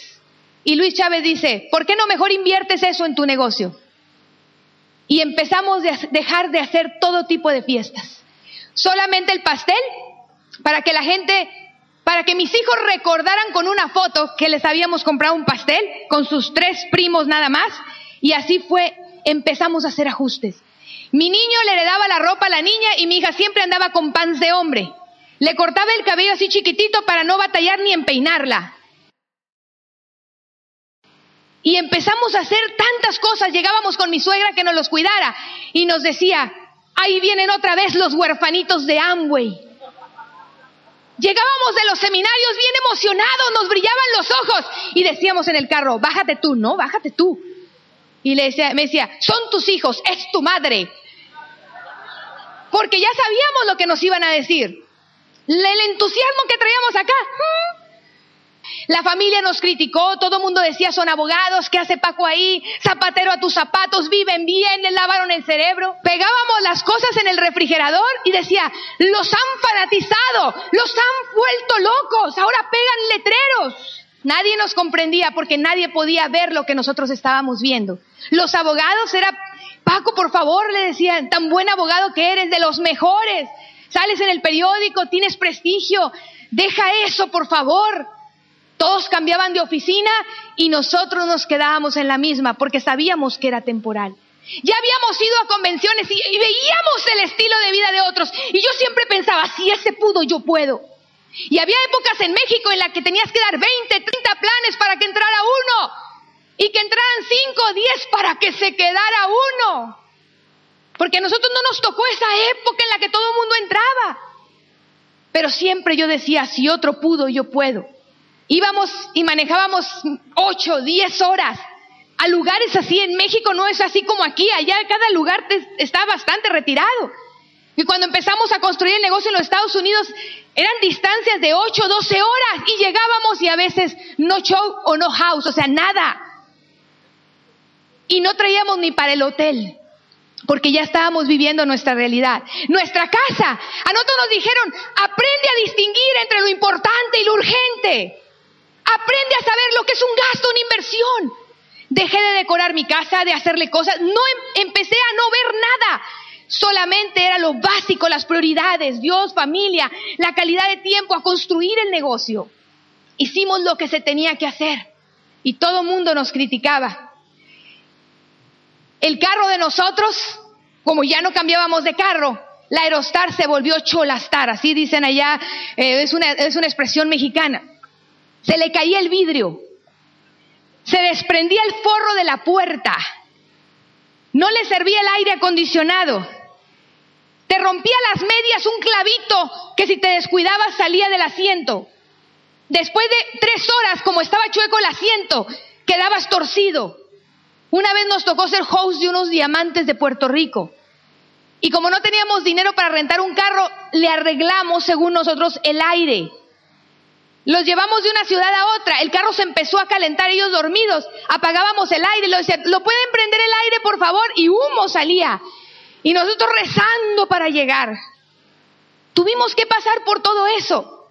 Y 0.64 0.74
Luis 0.74 0.94
Chávez 0.94 1.22
dice, 1.22 1.68
¿por 1.70 1.86
qué 1.86 1.96
no 1.96 2.06
mejor 2.06 2.32
inviertes 2.32 2.82
eso 2.82 3.06
en 3.06 3.14
tu 3.14 3.24
negocio? 3.24 3.78
y 5.06 5.20
empezamos 5.20 5.84
a 5.84 6.06
dejar 6.10 6.50
de 6.50 6.60
hacer 6.60 6.98
todo 7.00 7.26
tipo 7.26 7.50
de 7.50 7.62
fiestas. 7.62 8.22
Solamente 8.74 9.32
el 9.32 9.42
pastel 9.42 9.76
para 10.62 10.82
que 10.82 10.92
la 10.92 11.02
gente, 11.02 11.48
para 12.04 12.24
que 12.24 12.34
mis 12.34 12.54
hijos 12.54 12.76
recordaran 12.92 13.52
con 13.52 13.66
una 13.66 13.88
foto 13.88 14.30
que 14.36 14.50
les 14.50 14.64
habíamos 14.64 15.02
comprado 15.02 15.34
un 15.34 15.44
pastel 15.44 15.82
con 16.08 16.26
sus 16.26 16.52
tres 16.52 16.86
primos 16.92 17.26
nada 17.26 17.48
más 17.48 17.72
y 18.20 18.32
así 18.32 18.58
fue, 18.60 18.96
empezamos 19.24 19.84
a 19.84 19.88
hacer 19.88 20.06
ajustes. 20.06 20.56
Mi 21.12 21.30
niño 21.30 21.58
le 21.64 21.72
heredaba 21.72 22.08
la 22.08 22.18
ropa 22.18 22.46
a 22.46 22.50
la 22.50 22.62
niña 22.62 22.90
y 22.98 23.06
mi 23.06 23.18
hija 23.18 23.32
siempre 23.32 23.62
andaba 23.62 23.90
con 23.90 24.12
pants 24.12 24.40
de 24.40 24.52
hombre. 24.52 24.92
Le 25.38 25.54
cortaba 25.56 25.92
el 25.98 26.04
cabello 26.04 26.32
así 26.32 26.48
chiquitito 26.48 27.04
para 27.04 27.24
no 27.24 27.38
batallar 27.38 27.80
ni 27.80 27.92
en 27.92 28.04
peinarla. 28.04 28.74
Y 31.62 31.76
empezamos 31.76 32.34
a 32.34 32.40
hacer 32.40 32.58
tantas 32.76 33.18
cosas. 33.18 33.52
Llegábamos 33.52 33.96
con 33.96 34.10
mi 34.10 34.20
suegra 34.20 34.52
que 34.54 34.64
nos 34.64 34.74
los 34.74 34.88
cuidara 34.88 35.34
y 35.72 35.86
nos 35.86 36.02
decía, 36.02 36.52
ahí 36.94 37.20
vienen 37.20 37.50
otra 37.50 37.74
vez 37.74 37.94
los 37.94 38.12
huerfanitos 38.14 38.86
de 38.86 38.98
Amway. 38.98 39.73
Llegábamos 41.18 41.74
de 41.76 41.84
los 41.90 41.98
seminarios 41.98 42.56
bien 42.56 42.72
emocionados, 42.84 43.52
nos 43.54 43.68
brillaban 43.68 44.04
los 44.16 44.30
ojos 44.30 44.64
y 44.94 45.04
decíamos 45.04 45.46
en 45.48 45.56
el 45.56 45.68
carro, 45.68 45.98
bájate 45.98 46.36
tú, 46.36 46.56
no, 46.56 46.76
bájate 46.76 47.12
tú. 47.12 47.40
Y 48.22 48.34
le 48.34 48.44
decía, 48.44 48.74
me 48.74 48.82
decía, 48.82 49.10
son 49.20 49.38
tus 49.50 49.68
hijos, 49.68 50.02
es 50.10 50.26
tu 50.32 50.42
madre. 50.42 50.90
Porque 52.70 52.98
ya 52.98 53.08
sabíamos 53.14 53.66
lo 53.68 53.76
que 53.76 53.86
nos 53.86 54.02
iban 54.02 54.24
a 54.24 54.30
decir. 54.30 54.84
El 55.46 55.80
entusiasmo 55.90 56.42
que 56.48 56.58
traíamos 56.58 56.96
acá, 56.96 57.14
la 58.88 59.02
familia 59.02 59.40
nos 59.42 59.60
criticó, 59.60 60.18
todo 60.18 60.36
el 60.36 60.42
mundo 60.42 60.60
decía 60.60 60.92
son 60.92 61.08
abogados, 61.08 61.70
¿qué 61.70 61.78
hace 61.78 61.96
Paco 61.96 62.26
ahí? 62.26 62.62
Zapatero 62.82 63.32
a 63.32 63.40
tus 63.40 63.54
zapatos, 63.54 64.08
viven 64.08 64.44
bien, 64.44 64.82
le 64.82 64.90
lavaron 64.90 65.30
el 65.30 65.44
cerebro. 65.44 65.96
Pegábamos 66.02 66.62
las 66.62 66.82
cosas 66.82 67.16
en 67.16 67.28
el 67.28 67.38
refrigerador 67.38 68.04
y 68.24 68.32
decía, 68.32 68.70
los 68.98 69.32
han 69.32 69.60
fanatizado, 69.60 70.54
los 70.72 70.94
han 70.96 71.34
vuelto 71.34 71.78
locos, 71.78 72.38
ahora 72.38 72.58
pegan 72.70 73.18
letreros. 73.18 74.00
Nadie 74.22 74.56
nos 74.56 74.74
comprendía 74.74 75.32
porque 75.34 75.58
nadie 75.58 75.90
podía 75.90 76.28
ver 76.28 76.52
lo 76.52 76.64
que 76.64 76.74
nosotros 76.74 77.10
estábamos 77.10 77.60
viendo. 77.60 77.98
Los 78.30 78.54
abogados 78.54 79.12
era, 79.12 79.30
Paco, 79.84 80.14
por 80.14 80.30
favor, 80.30 80.72
le 80.72 80.86
decían, 80.86 81.28
tan 81.28 81.50
buen 81.50 81.68
abogado 81.68 82.14
que 82.14 82.32
eres, 82.32 82.50
de 82.50 82.58
los 82.58 82.78
mejores. 82.78 83.48
Sales 83.90 84.20
en 84.20 84.30
el 84.30 84.40
periódico, 84.40 85.06
tienes 85.06 85.36
prestigio. 85.36 86.10
Deja 86.50 86.84
eso, 87.06 87.28
por 87.28 87.48
favor. 87.48 88.08
Todos 88.76 89.08
cambiaban 89.08 89.52
de 89.54 89.60
oficina 89.60 90.10
y 90.56 90.68
nosotros 90.68 91.26
nos 91.26 91.46
quedábamos 91.46 91.96
en 91.96 92.08
la 92.08 92.18
misma 92.18 92.54
porque 92.54 92.80
sabíamos 92.80 93.38
que 93.38 93.48
era 93.48 93.60
temporal. 93.60 94.14
Ya 94.62 94.76
habíamos 94.76 95.20
ido 95.20 95.38
a 95.42 95.46
convenciones 95.46 96.06
y, 96.10 96.38
veíamos 96.38 97.06
el 97.12 97.20
estilo 97.20 97.58
de 97.60 97.72
vida 97.72 97.92
de 97.92 98.00
otros. 98.02 98.30
Y 98.52 98.60
yo 98.60 98.70
siempre 98.76 99.06
pensaba, 99.06 99.48
si 99.56 99.70
ese 99.70 99.94
pudo, 99.94 100.22
yo 100.22 100.40
puedo. 100.40 100.82
Y 101.32 101.58
había 101.58 101.76
épocas 101.88 102.20
en 102.20 102.32
México 102.32 102.70
en 102.70 102.78
las 102.78 102.92
que 102.92 103.02
tenías 103.02 103.30
que 103.32 103.40
dar 103.40 103.58
20, 103.58 103.64
30 103.88 104.40
planes 104.40 104.76
para 104.78 104.98
que 104.98 105.06
entrara 105.06 105.38
uno. 105.42 105.92
Y 106.58 106.70
que 106.70 106.78
entraran 106.78 107.24
5 107.46 107.62
o 107.70 107.72
10 107.72 108.06
para 108.12 108.34
que 108.36 108.52
se 108.52 108.76
quedara 108.76 109.28
uno. 109.28 109.98
Porque 110.98 111.18
a 111.18 111.22
nosotros 111.22 111.50
no 111.52 111.62
nos 111.62 111.80
tocó 111.80 112.06
esa 112.06 112.26
época 112.52 112.84
en 112.84 112.90
la 112.90 112.98
que 112.98 113.08
todo 113.08 113.26
el 113.30 113.36
mundo 113.36 113.54
entraba. 113.62 114.18
Pero 115.32 115.48
siempre 115.48 115.96
yo 115.96 116.06
decía, 116.06 116.46
si 116.46 116.68
otro 116.68 117.00
pudo, 117.00 117.28
yo 117.28 117.50
puedo. 117.50 117.88
Íbamos 118.48 118.90
y 119.14 119.24
manejábamos 119.24 119.86
ocho, 120.34 120.80
diez 120.82 121.20
horas 121.22 121.58
a 122.18 122.28
lugares 122.28 122.74
así. 122.76 123.00
En 123.00 123.16
México 123.16 123.54
no 123.54 123.66
es 123.66 123.80
así 123.80 124.02
como 124.02 124.22
aquí, 124.22 124.48
allá 124.50 124.76
cada 124.88 125.10
lugar 125.10 125.46
está 125.78 126.04
bastante 126.06 126.48
retirado. 126.50 127.12
Y 127.76 127.84
cuando 127.84 128.06
empezamos 128.06 128.52
a 128.52 128.60
construir 128.60 128.94
el 128.94 129.02
negocio 129.02 129.30
en 129.30 129.34
los 129.34 129.42
Estados 129.42 129.74
Unidos, 129.74 130.06
eran 130.54 130.72
distancias 130.80 131.40
de 131.40 131.54
8, 131.54 131.88
12 131.88 132.22
horas 132.22 132.68
y 132.68 132.84
llegábamos 132.84 133.42
y 133.42 133.48
a 133.48 133.56
veces 133.56 133.96
no 134.18 134.38
show 134.40 134.76
o 134.84 134.96
no 134.96 135.10
house, 135.10 135.46
o 135.46 135.52
sea, 135.52 135.66
nada. 135.66 136.20
Y 138.06 138.20
no 138.20 138.34
traíamos 138.34 138.78
ni 138.78 138.92
para 138.92 139.14
el 139.14 139.22
hotel, 139.22 139.76
porque 140.46 140.70
ya 140.70 140.82
estábamos 140.82 141.26
viviendo 141.26 141.66
nuestra 141.66 141.94
realidad. 141.94 142.44
Nuestra 142.68 143.10
casa, 143.10 143.58
a 143.84 143.92
nosotros 143.92 144.16
nos 144.20 144.30
dijeron, 144.30 144.74
aprende 144.96 145.48
a 145.48 145.64
distinguir 145.64 146.12
entre 146.22 146.40
lo 146.42 146.48
importante 146.48 147.20
y 147.20 147.24
lo 147.24 147.32
urgente. 147.32 148.23
Aprende 148.84 149.34
a 149.40 149.44
saber 149.44 149.64
lo 149.76 149.84
que 149.84 149.92
es 149.92 150.02
un 150.02 150.16
gasto, 150.16 150.48
una 150.50 150.60
inversión. 150.60 151.44
Dejé 151.88 152.20
de 152.20 152.38
decorar 152.38 152.74
mi 152.74 152.84
casa, 152.84 153.24
de 153.24 153.32
hacerle 153.32 153.70
cosas. 153.70 154.00
No 154.00 154.08
em, 154.08 154.66
empecé 154.66 154.96
a 154.96 155.16
no 155.16 155.30
ver 155.30 155.54
nada. 155.54 156.02
Solamente 156.48 157.24
era 157.24 157.38
lo 157.38 157.54
básico, 157.54 158.08
las 158.08 158.26
prioridades, 158.26 159.00
Dios, 159.00 159.32
familia, 159.34 159.90
la 160.18 160.34
calidad 160.34 160.68
de 160.68 160.76
tiempo, 160.78 161.14
a 161.14 161.22
construir 161.22 161.78
el 161.78 161.90
negocio. 161.90 162.50
hicimos 163.16 163.60
lo 163.60 163.76
que 163.76 163.86
se 163.86 164.00
tenía 164.00 164.34
que 164.36 164.46
hacer 164.46 164.92
y 165.44 165.54
todo 165.54 165.80
el 165.80 165.86
mundo 165.86 166.14
nos 166.14 166.32
criticaba. 166.32 167.12
El 169.00 169.18
carro 169.18 169.46
de 169.46 169.58
nosotros, 169.58 170.40
como 170.82 171.04
ya 171.04 171.22
no 171.22 171.32
cambiábamos 171.32 171.84
de 171.84 171.94
carro, 171.94 172.40
la 172.70 172.82
Aerostar 172.82 173.32
se 173.32 173.46
volvió 173.46 173.78
Cholastar, 173.80 174.50
así 174.50 174.74
dicen 174.74 175.04
allá, 175.04 175.38
eh, 175.76 176.02
es, 176.02 176.12
una, 176.12 176.32
es 176.32 176.56
una 176.56 176.66
expresión 176.66 177.08
mexicana. 177.08 177.62
Se 178.44 178.56
le 178.56 178.70
caía 178.70 179.00
el 179.00 179.08
vidrio, 179.08 179.60
se 180.84 180.98
desprendía 180.98 181.62
el 181.66 181.74
forro 181.82 182.14
de 182.14 182.24
la 182.24 182.44
puerta, 182.44 182.96
no 184.32 184.50
le 184.50 184.64
servía 184.66 185.00
el 185.00 185.06
aire 185.16 185.32
acondicionado, 185.32 186.26
te 187.46 187.58
rompía 187.58 187.96
las 188.12 188.22
medias 188.22 188.66
un 188.66 188.80
clavito 188.80 189.74
que 189.76 189.86
si 189.86 189.96
te 189.98 190.08
descuidabas 190.08 190.76
salía 190.76 191.08
del 191.08 191.22
asiento. 191.22 191.88
Después 192.68 193.06
de 193.08 193.38
tres 193.38 193.66
horas, 193.78 194.02
como 194.02 194.20
estaba 194.20 194.50
chueco 194.50 194.78
el 194.78 194.84
asiento, 194.86 195.46
quedabas 195.86 196.28
torcido. 196.28 196.96
Una 197.70 197.92
vez 197.92 198.06
nos 198.08 198.24
tocó 198.24 198.48
ser 198.48 198.62
host 198.68 199.00
de 199.00 199.08
unos 199.08 199.28
diamantes 199.28 199.86
de 199.86 199.94
Puerto 199.94 200.28
Rico. 200.28 200.72
Y 201.60 201.70
como 201.70 201.90
no 201.90 202.00
teníamos 202.00 202.44
dinero 202.44 202.72
para 202.74 202.88
rentar 202.88 203.20
un 203.20 203.34
carro, 203.34 203.68
le 203.92 204.08
arreglamos, 204.08 204.84
según 204.84 205.12
nosotros, 205.12 205.58
el 205.62 205.80
aire. 205.80 206.30
Los 207.44 207.64
llevamos 207.64 208.02
de 208.02 208.10
una 208.10 208.24
ciudad 208.24 208.54
a 208.54 208.66
otra. 208.80 209.00
El 209.00 209.10
carro 209.10 209.32
se 209.32 209.42
empezó 209.42 209.78
a 209.78 209.86
calentar, 209.86 210.30
ellos 210.30 210.50
dormidos. 210.50 211.06
Apagábamos 211.28 211.90
el 211.92 212.02
aire. 212.14 212.28
Lo 212.28 212.38
decían, 212.38 212.62
¿lo 212.64 212.82
pueden 212.82 213.10
prender 213.12 213.40
el 213.40 213.52
aire, 213.64 213.80
por 213.82 213.98
favor? 213.98 214.24
Y 214.36 214.48
humo 214.48 214.88
salía. 214.88 215.40
Y 216.02 216.12
nosotros 216.12 216.50
rezando 216.58 217.26
para 217.28 217.48
llegar. 217.48 217.94
Tuvimos 219.12 219.54
que 219.54 219.66
pasar 219.66 220.04
por 220.04 220.22
todo 220.22 220.46
eso. 220.46 221.10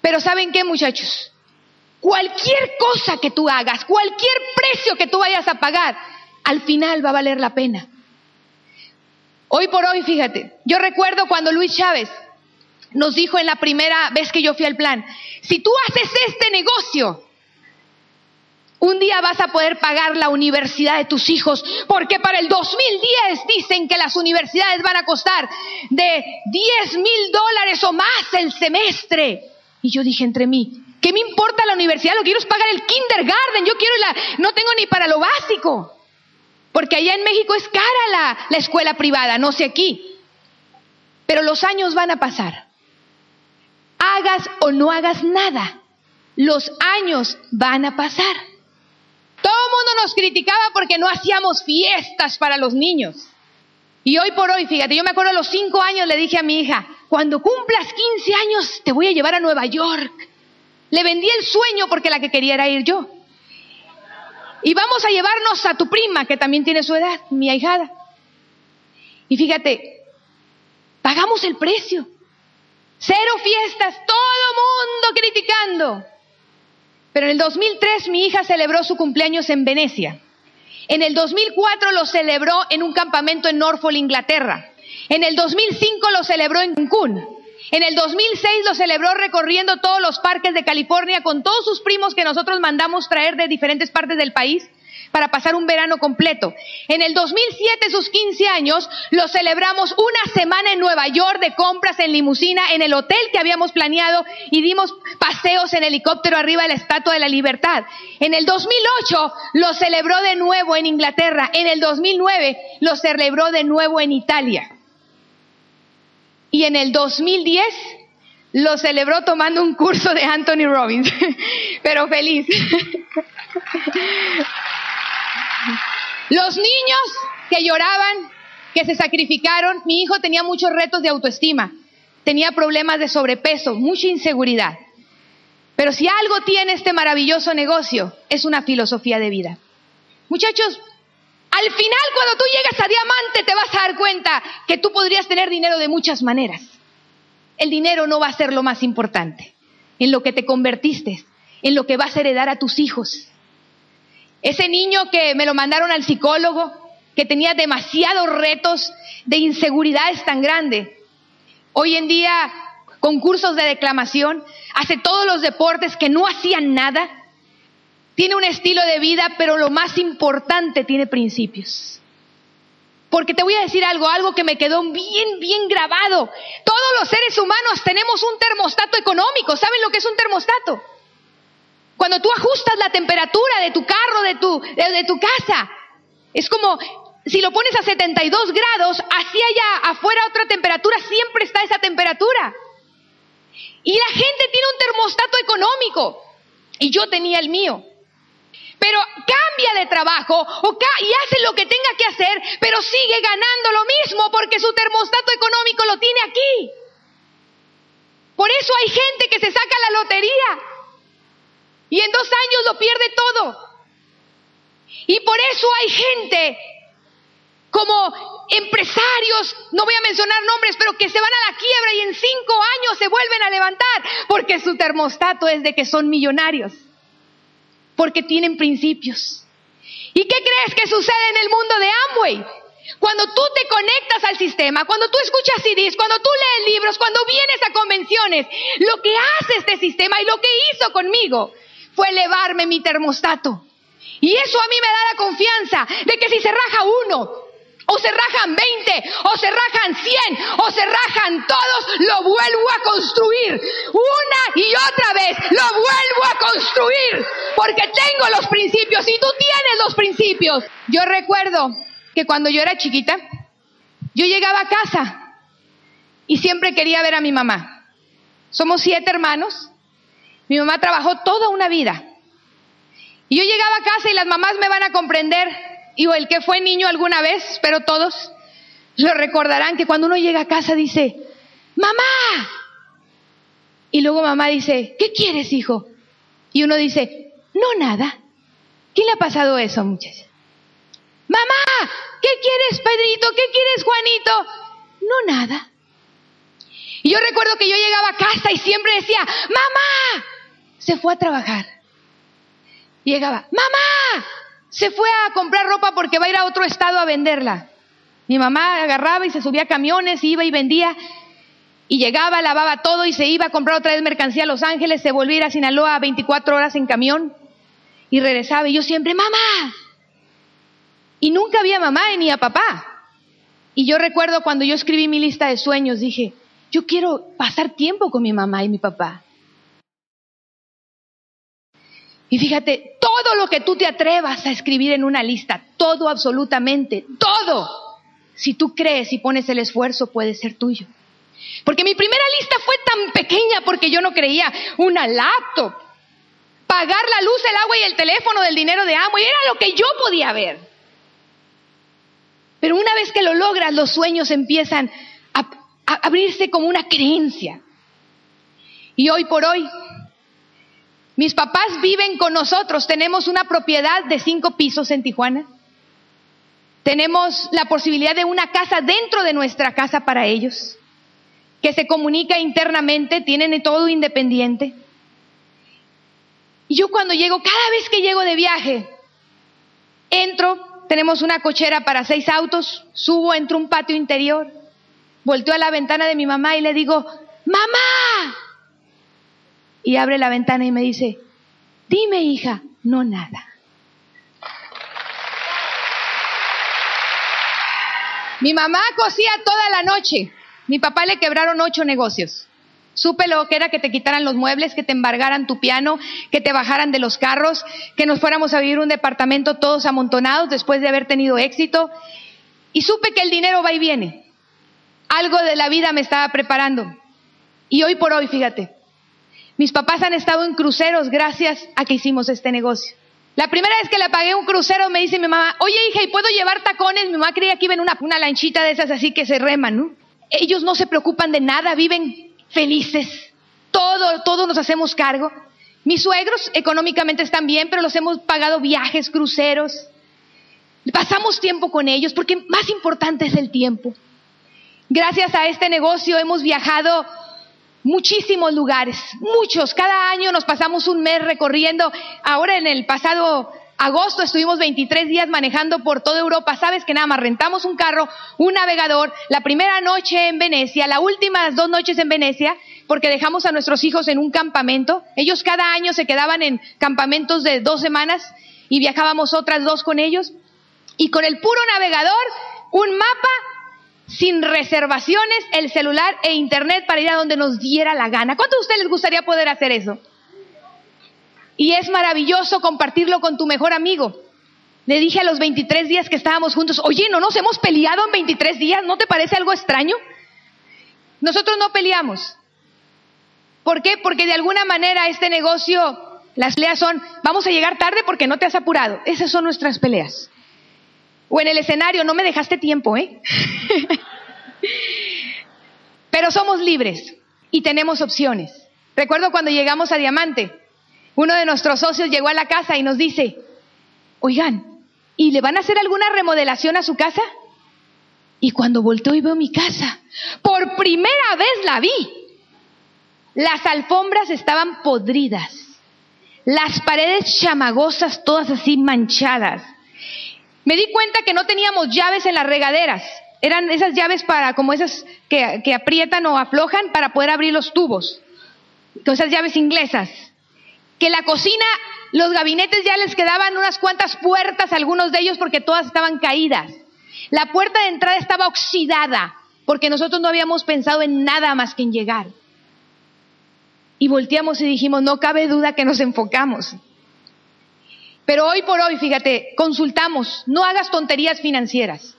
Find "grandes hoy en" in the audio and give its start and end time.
160.40-162.06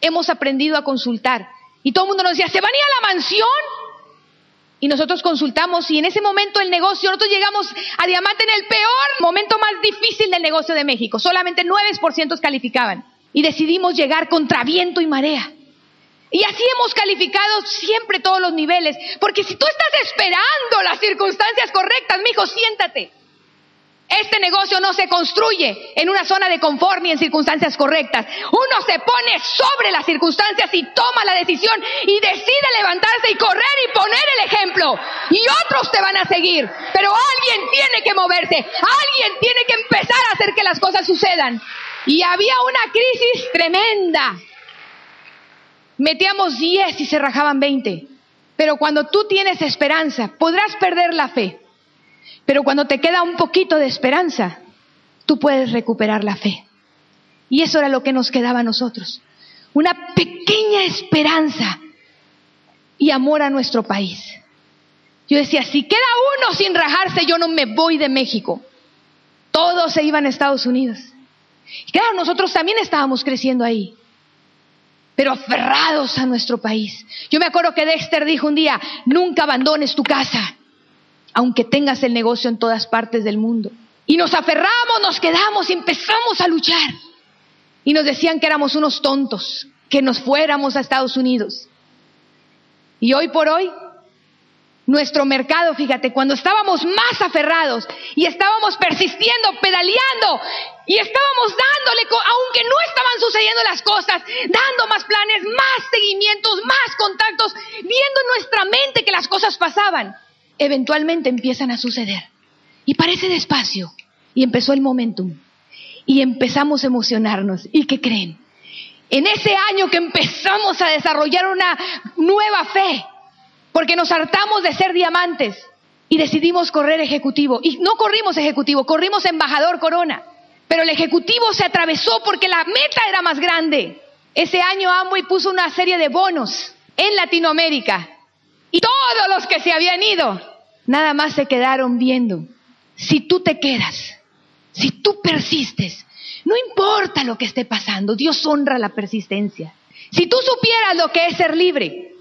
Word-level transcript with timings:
Hemos 0.00 0.28
aprendido 0.28 0.76
a 0.76 0.82
consultar. 0.82 1.48
Y 1.84 1.92
todo 1.92 2.06
el 2.06 2.08
mundo 2.08 2.24
nos 2.24 2.32
decía, 2.32 2.48
¿se 2.48 2.60
van 2.60 2.72
a 2.74 2.76
ir 2.76 2.82
a 2.82 3.00
la 3.00 3.14
mansión? 3.14 3.48
Y 4.80 4.88
nosotros 4.88 5.22
consultamos 5.22 5.88
y 5.88 6.00
en 6.00 6.06
ese 6.06 6.20
momento 6.20 6.60
el 6.60 6.68
negocio, 6.68 7.10
nosotros 7.10 7.30
llegamos 7.30 7.68
a 7.96 8.06
Diamante 8.08 8.42
en 8.42 8.60
el 8.60 8.66
peor 8.66 9.08
momento 9.20 9.56
más 9.60 9.80
difícil 9.80 10.32
del 10.32 10.42
negocio 10.42 10.74
de 10.74 10.82
México. 10.82 11.20
Solamente 11.20 11.64
9% 11.64 12.40
calificaban. 12.40 13.04
Y 13.32 13.42
decidimos 13.42 13.94
llegar 13.94 14.28
contra 14.28 14.64
viento 14.64 15.00
y 15.00 15.06
marea. 15.06 15.48
Y 16.32 16.42
así 16.42 16.62
hemos 16.74 16.92
calificado 16.92 17.62
siempre 17.66 18.18
todos 18.18 18.40
los 18.40 18.52
niveles. 18.52 18.96
Porque 19.20 19.44
si 19.44 19.54
tú 19.54 19.64
estás 19.64 20.10
esperando 20.10 20.82
las 20.82 20.98
circunstancias 20.98 21.70
correctas, 21.70 22.18
mijo, 22.24 22.48
siéntate. 22.48 23.21
Este 24.20 24.38
negocio 24.40 24.78
no 24.78 24.92
se 24.92 25.08
construye 25.08 25.92
en 25.96 26.10
una 26.10 26.24
zona 26.24 26.48
de 26.48 26.60
confort 26.60 27.00
ni 27.00 27.12
en 27.12 27.18
circunstancias 27.18 27.76
correctas. 27.78 28.26
Uno 28.50 28.82
se 28.86 28.98
pone 28.98 29.40
sobre 29.40 29.90
las 29.90 30.04
circunstancias 30.04 30.68
y 30.72 30.82
toma 30.92 31.24
la 31.24 31.34
decisión 31.34 31.82
y 32.06 32.20
decide 32.20 32.68
levantarse 32.78 33.30
y 33.30 33.36
correr 33.36 33.62
y 33.88 33.92
poner 33.92 34.24
el 34.38 34.46
ejemplo. 34.52 34.98
Y 35.30 35.42
otros 35.64 35.90
te 35.90 36.02
van 36.02 36.18
a 36.18 36.26
seguir. 36.26 36.68
Pero 36.92 37.10
alguien 37.10 37.70
tiene 37.70 38.02
que 38.04 38.12
moverse. 38.12 38.56
Alguien 38.56 39.38
tiene 39.40 39.64
que 39.66 39.74
empezar 39.74 40.20
a 40.28 40.34
hacer 40.34 40.54
que 40.54 40.62
las 40.62 40.78
cosas 40.78 41.06
sucedan. 41.06 41.60
Y 42.04 42.22
había 42.22 42.54
una 42.66 42.92
crisis 42.92 43.50
tremenda. 43.50 44.36
Metíamos 45.96 46.58
10 46.58 47.00
y 47.00 47.06
se 47.06 47.18
rajaban 47.18 47.60
20. 47.60 48.04
Pero 48.56 48.76
cuando 48.76 49.06
tú 49.06 49.26
tienes 49.26 49.62
esperanza, 49.62 50.32
podrás 50.38 50.76
perder 50.76 51.14
la 51.14 51.28
fe 51.28 51.61
pero 52.44 52.62
cuando 52.62 52.86
te 52.86 53.00
queda 53.00 53.22
un 53.22 53.36
poquito 53.36 53.76
de 53.76 53.86
esperanza, 53.86 54.58
tú 55.26 55.38
puedes 55.38 55.72
recuperar 55.72 56.24
la 56.24 56.36
fe. 56.36 56.66
Y 57.48 57.62
eso 57.62 57.78
era 57.78 57.88
lo 57.88 58.02
que 58.02 58.12
nos 58.12 58.30
quedaba 58.30 58.60
a 58.60 58.64
nosotros. 58.64 59.20
Una 59.74 60.14
pequeña 60.14 60.84
esperanza 60.84 61.78
y 62.98 63.10
amor 63.10 63.42
a 63.42 63.50
nuestro 63.50 63.82
país. 63.82 64.18
Yo 65.28 65.38
decía, 65.38 65.62
si 65.62 65.84
queda 65.84 66.00
uno 66.38 66.54
sin 66.56 66.74
rajarse, 66.74 67.24
yo 67.26 67.38
no 67.38 67.48
me 67.48 67.66
voy 67.66 67.96
de 67.96 68.08
México. 68.08 68.60
Todos 69.50 69.92
se 69.92 70.02
iban 70.02 70.26
a 70.26 70.28
Estados 70.28 70.66
Unidos. 70.66 70.98
Y 71.86 71.92
claro, 71.92 72.14
nosotros 72.14 72.52
también 72.52 72.78
estábamos 72.78 73.24
creciendo 73.24 73.64
ahí, 73.64 73.94
pero 75.14 75.32
aferrados 75.32 76.18
a 76.18 76.26
nuestro 76.26 76.58
país. 76.58 77.06
Yo 77.30 77.38
me 77.38 77.46
acuerdo 77.46 77.72
que 77.72 77.86
Dexter 77.86 78.24
dijo 78.24 78.46
un 78.46 78.54
día, 78.54 78.80
nunca 79.06 79.44
abandones 79.44 79.94
tu 79.94 80.02
casa 80.02 80.56
aunque 81.34 81.64
tengas 81.64 82.02
el 82.02 82.12
negocio 82.12 82.50
en 82.50 82.58
todas 82.58 82.86
partes 82.86 83.24
del 83.24 83.38
mundo. 83.38 83.70
Y 84.06 84.16
nos 84.16 84.34
aferramos, 84.34 85.00
nos 85.00 85.20
quedamos 85.20 85.68
y 85.70 85.72
empezamos 85.72 86.40
a 86.40 86.48
luchar. 86.48 86.90
Y 87.84 87.92
nos 87.92 88.04
decían 88.04 88.40
que 88.40 88.46
éramos 88.46 88.76
unos 88.76 89.00
tontos, 89.02 89.66
que 89.88 90.02
nos 90.02 90.20
fuéramos 90.20 90.76
a 90.76 90.80
Estados 90.80 91.16
Unidos. 91.16 91.68
Y 93.00 93.14
hoy 93.14 93.28
por 93.28 93.48
hoy, 93.48 93.70
nuestro 94.86 95.24
mercado, 95.24 95.74
fíjate, 95.74 96.12
cuando 96.12 96.34
estábamos 96.34 96.84
más 96.84 97.20
aferrados 97.20 97.88
y 98.14 98.26
estábamos 98.26 98.76
persistiendo, 98.76 99.50
pedaleando 99.60 100.40
y 100.86 100.98
estábamos 100.98 101.48
dándole, 101.48 102.02
aunque 102.10 102.62
no 102.64 102.76
estaban 102.88 103.20
sucediendo 103.20 103.62
las 103.70 103.82
cosas, 103.82 104.22
dando 104.48 104.86
más 104.88 105.04
planes, 105.04 105.42
más 105.44 105.88
seguimientos, 105.90 106.60
más 106.64 106.96
contactos, 106.98 107.54
viendo 107.72 108.20
en 108.20 108.26
nuestra 108.36 108.64
mente 108.64 109.04
que 109.04 109.12
las 109.12 109.28
cosas 109.28 109.56
pasaban 109.56 110.16
eventualmente 110.58 111.28
empiezan 111.28 111.70
a 111.70 111.76
suceder. 111.76 112.24
Y 112.84 112.94
parece 112.94 113.28
despacio. 113.28 113.92
Y 114.34 114.42
empezó 114.42 114.72
el 114.72 114.80
momentum. 114.80 115.34
Y 116.06 116.20
empezamos 116.20 116.84
a 116.84 116.88
emocionarnos. 116.88 117.68
¿Y 117.72 117.84
qué 117.86 118.00
creen? 118.00 118.38
En 119.10 119.26
ese 119.26 119.54
año 119.70 119.90
que 119.90 119.98
empezamos 119.98 120.80
a 120.80 120.88
desarrollar 120.88 121.46
una 121.46 121.78
nueva 122.16 122.64
fe, 122.64 123.04
porque 123.70 123.94
nos 123.94 124.10
hartamos 124.10 124.62
de 124.62 124.72
ser 124.72 124.94
diamantes 124.94 125.56
y 126.08 126.16
decidimos 126.16 126.70
correr 126.70 127.00
ejecutivo. 127.00 127.60
Y 127.62 127.76
no 127.78 127.96
corrimos 127.96 128.36
ejecutivo, 128.36 128.86
corrimos 128.86 129.24
embajador 129.26 129.78
corona. 129.78 130.22
Pero 130.66 130.82
el 130.82 130.88
ejecutivo 130.88 131.52
se 131.52 131.64
atravesó 131.64 132.22
porque 132.24 132.48
la 132.48 132.64
meta 132.64 133.02
era 133.06 133.20
más 133.20 133.38
grande. 133.38 134.00
Ese 134.34 134.60
año 134.60 134.90
Amway 134.90 135.24
puso 135.24 135.50
una 135.50 135.68
serie 135.68 135.98
de 135.98 136.08
bonos 136.08 136.74
en 136.96 137.14
Latinoamérica. 137.16 138.08
Y 138.72 138.80
todos 138.80 139.28
los 139.28 139.46
que 139.46 139.60
se 139.60 139.70
habían 139.70 140.02
ido 140.02 140.40
nada 140.86 141.14
más 141.14 141.34
se 141.34 141.46
quedaron 141.46 141.98
viendo. 141.98 142.44
Si 142.96 143.20
tú 143.20 143.40
te 143.40 143.60
quedas, 143.60 144.18
si 144.72 144.90
tú 144.90 145.20
persistes, 145.22 146.04
no 146.44 146.54
importa 146.68 147.22
lo 147.22 147.38
que 147.38 147.44
esté 147.44 147.64
pasando, 147.64 148.16
Dios 148.16 148.44
honra 148.46 148.78
la 148.78 148.88
persistencia. 148.88 149.74
Si 150.10 150.26
tú 150.26 150.38
supieras 150.38 150.96
lo 150.96 151.12
que 151.12 151.26
es 151.26 151.36
ser 151.36 151.56
libre 151.56 152.14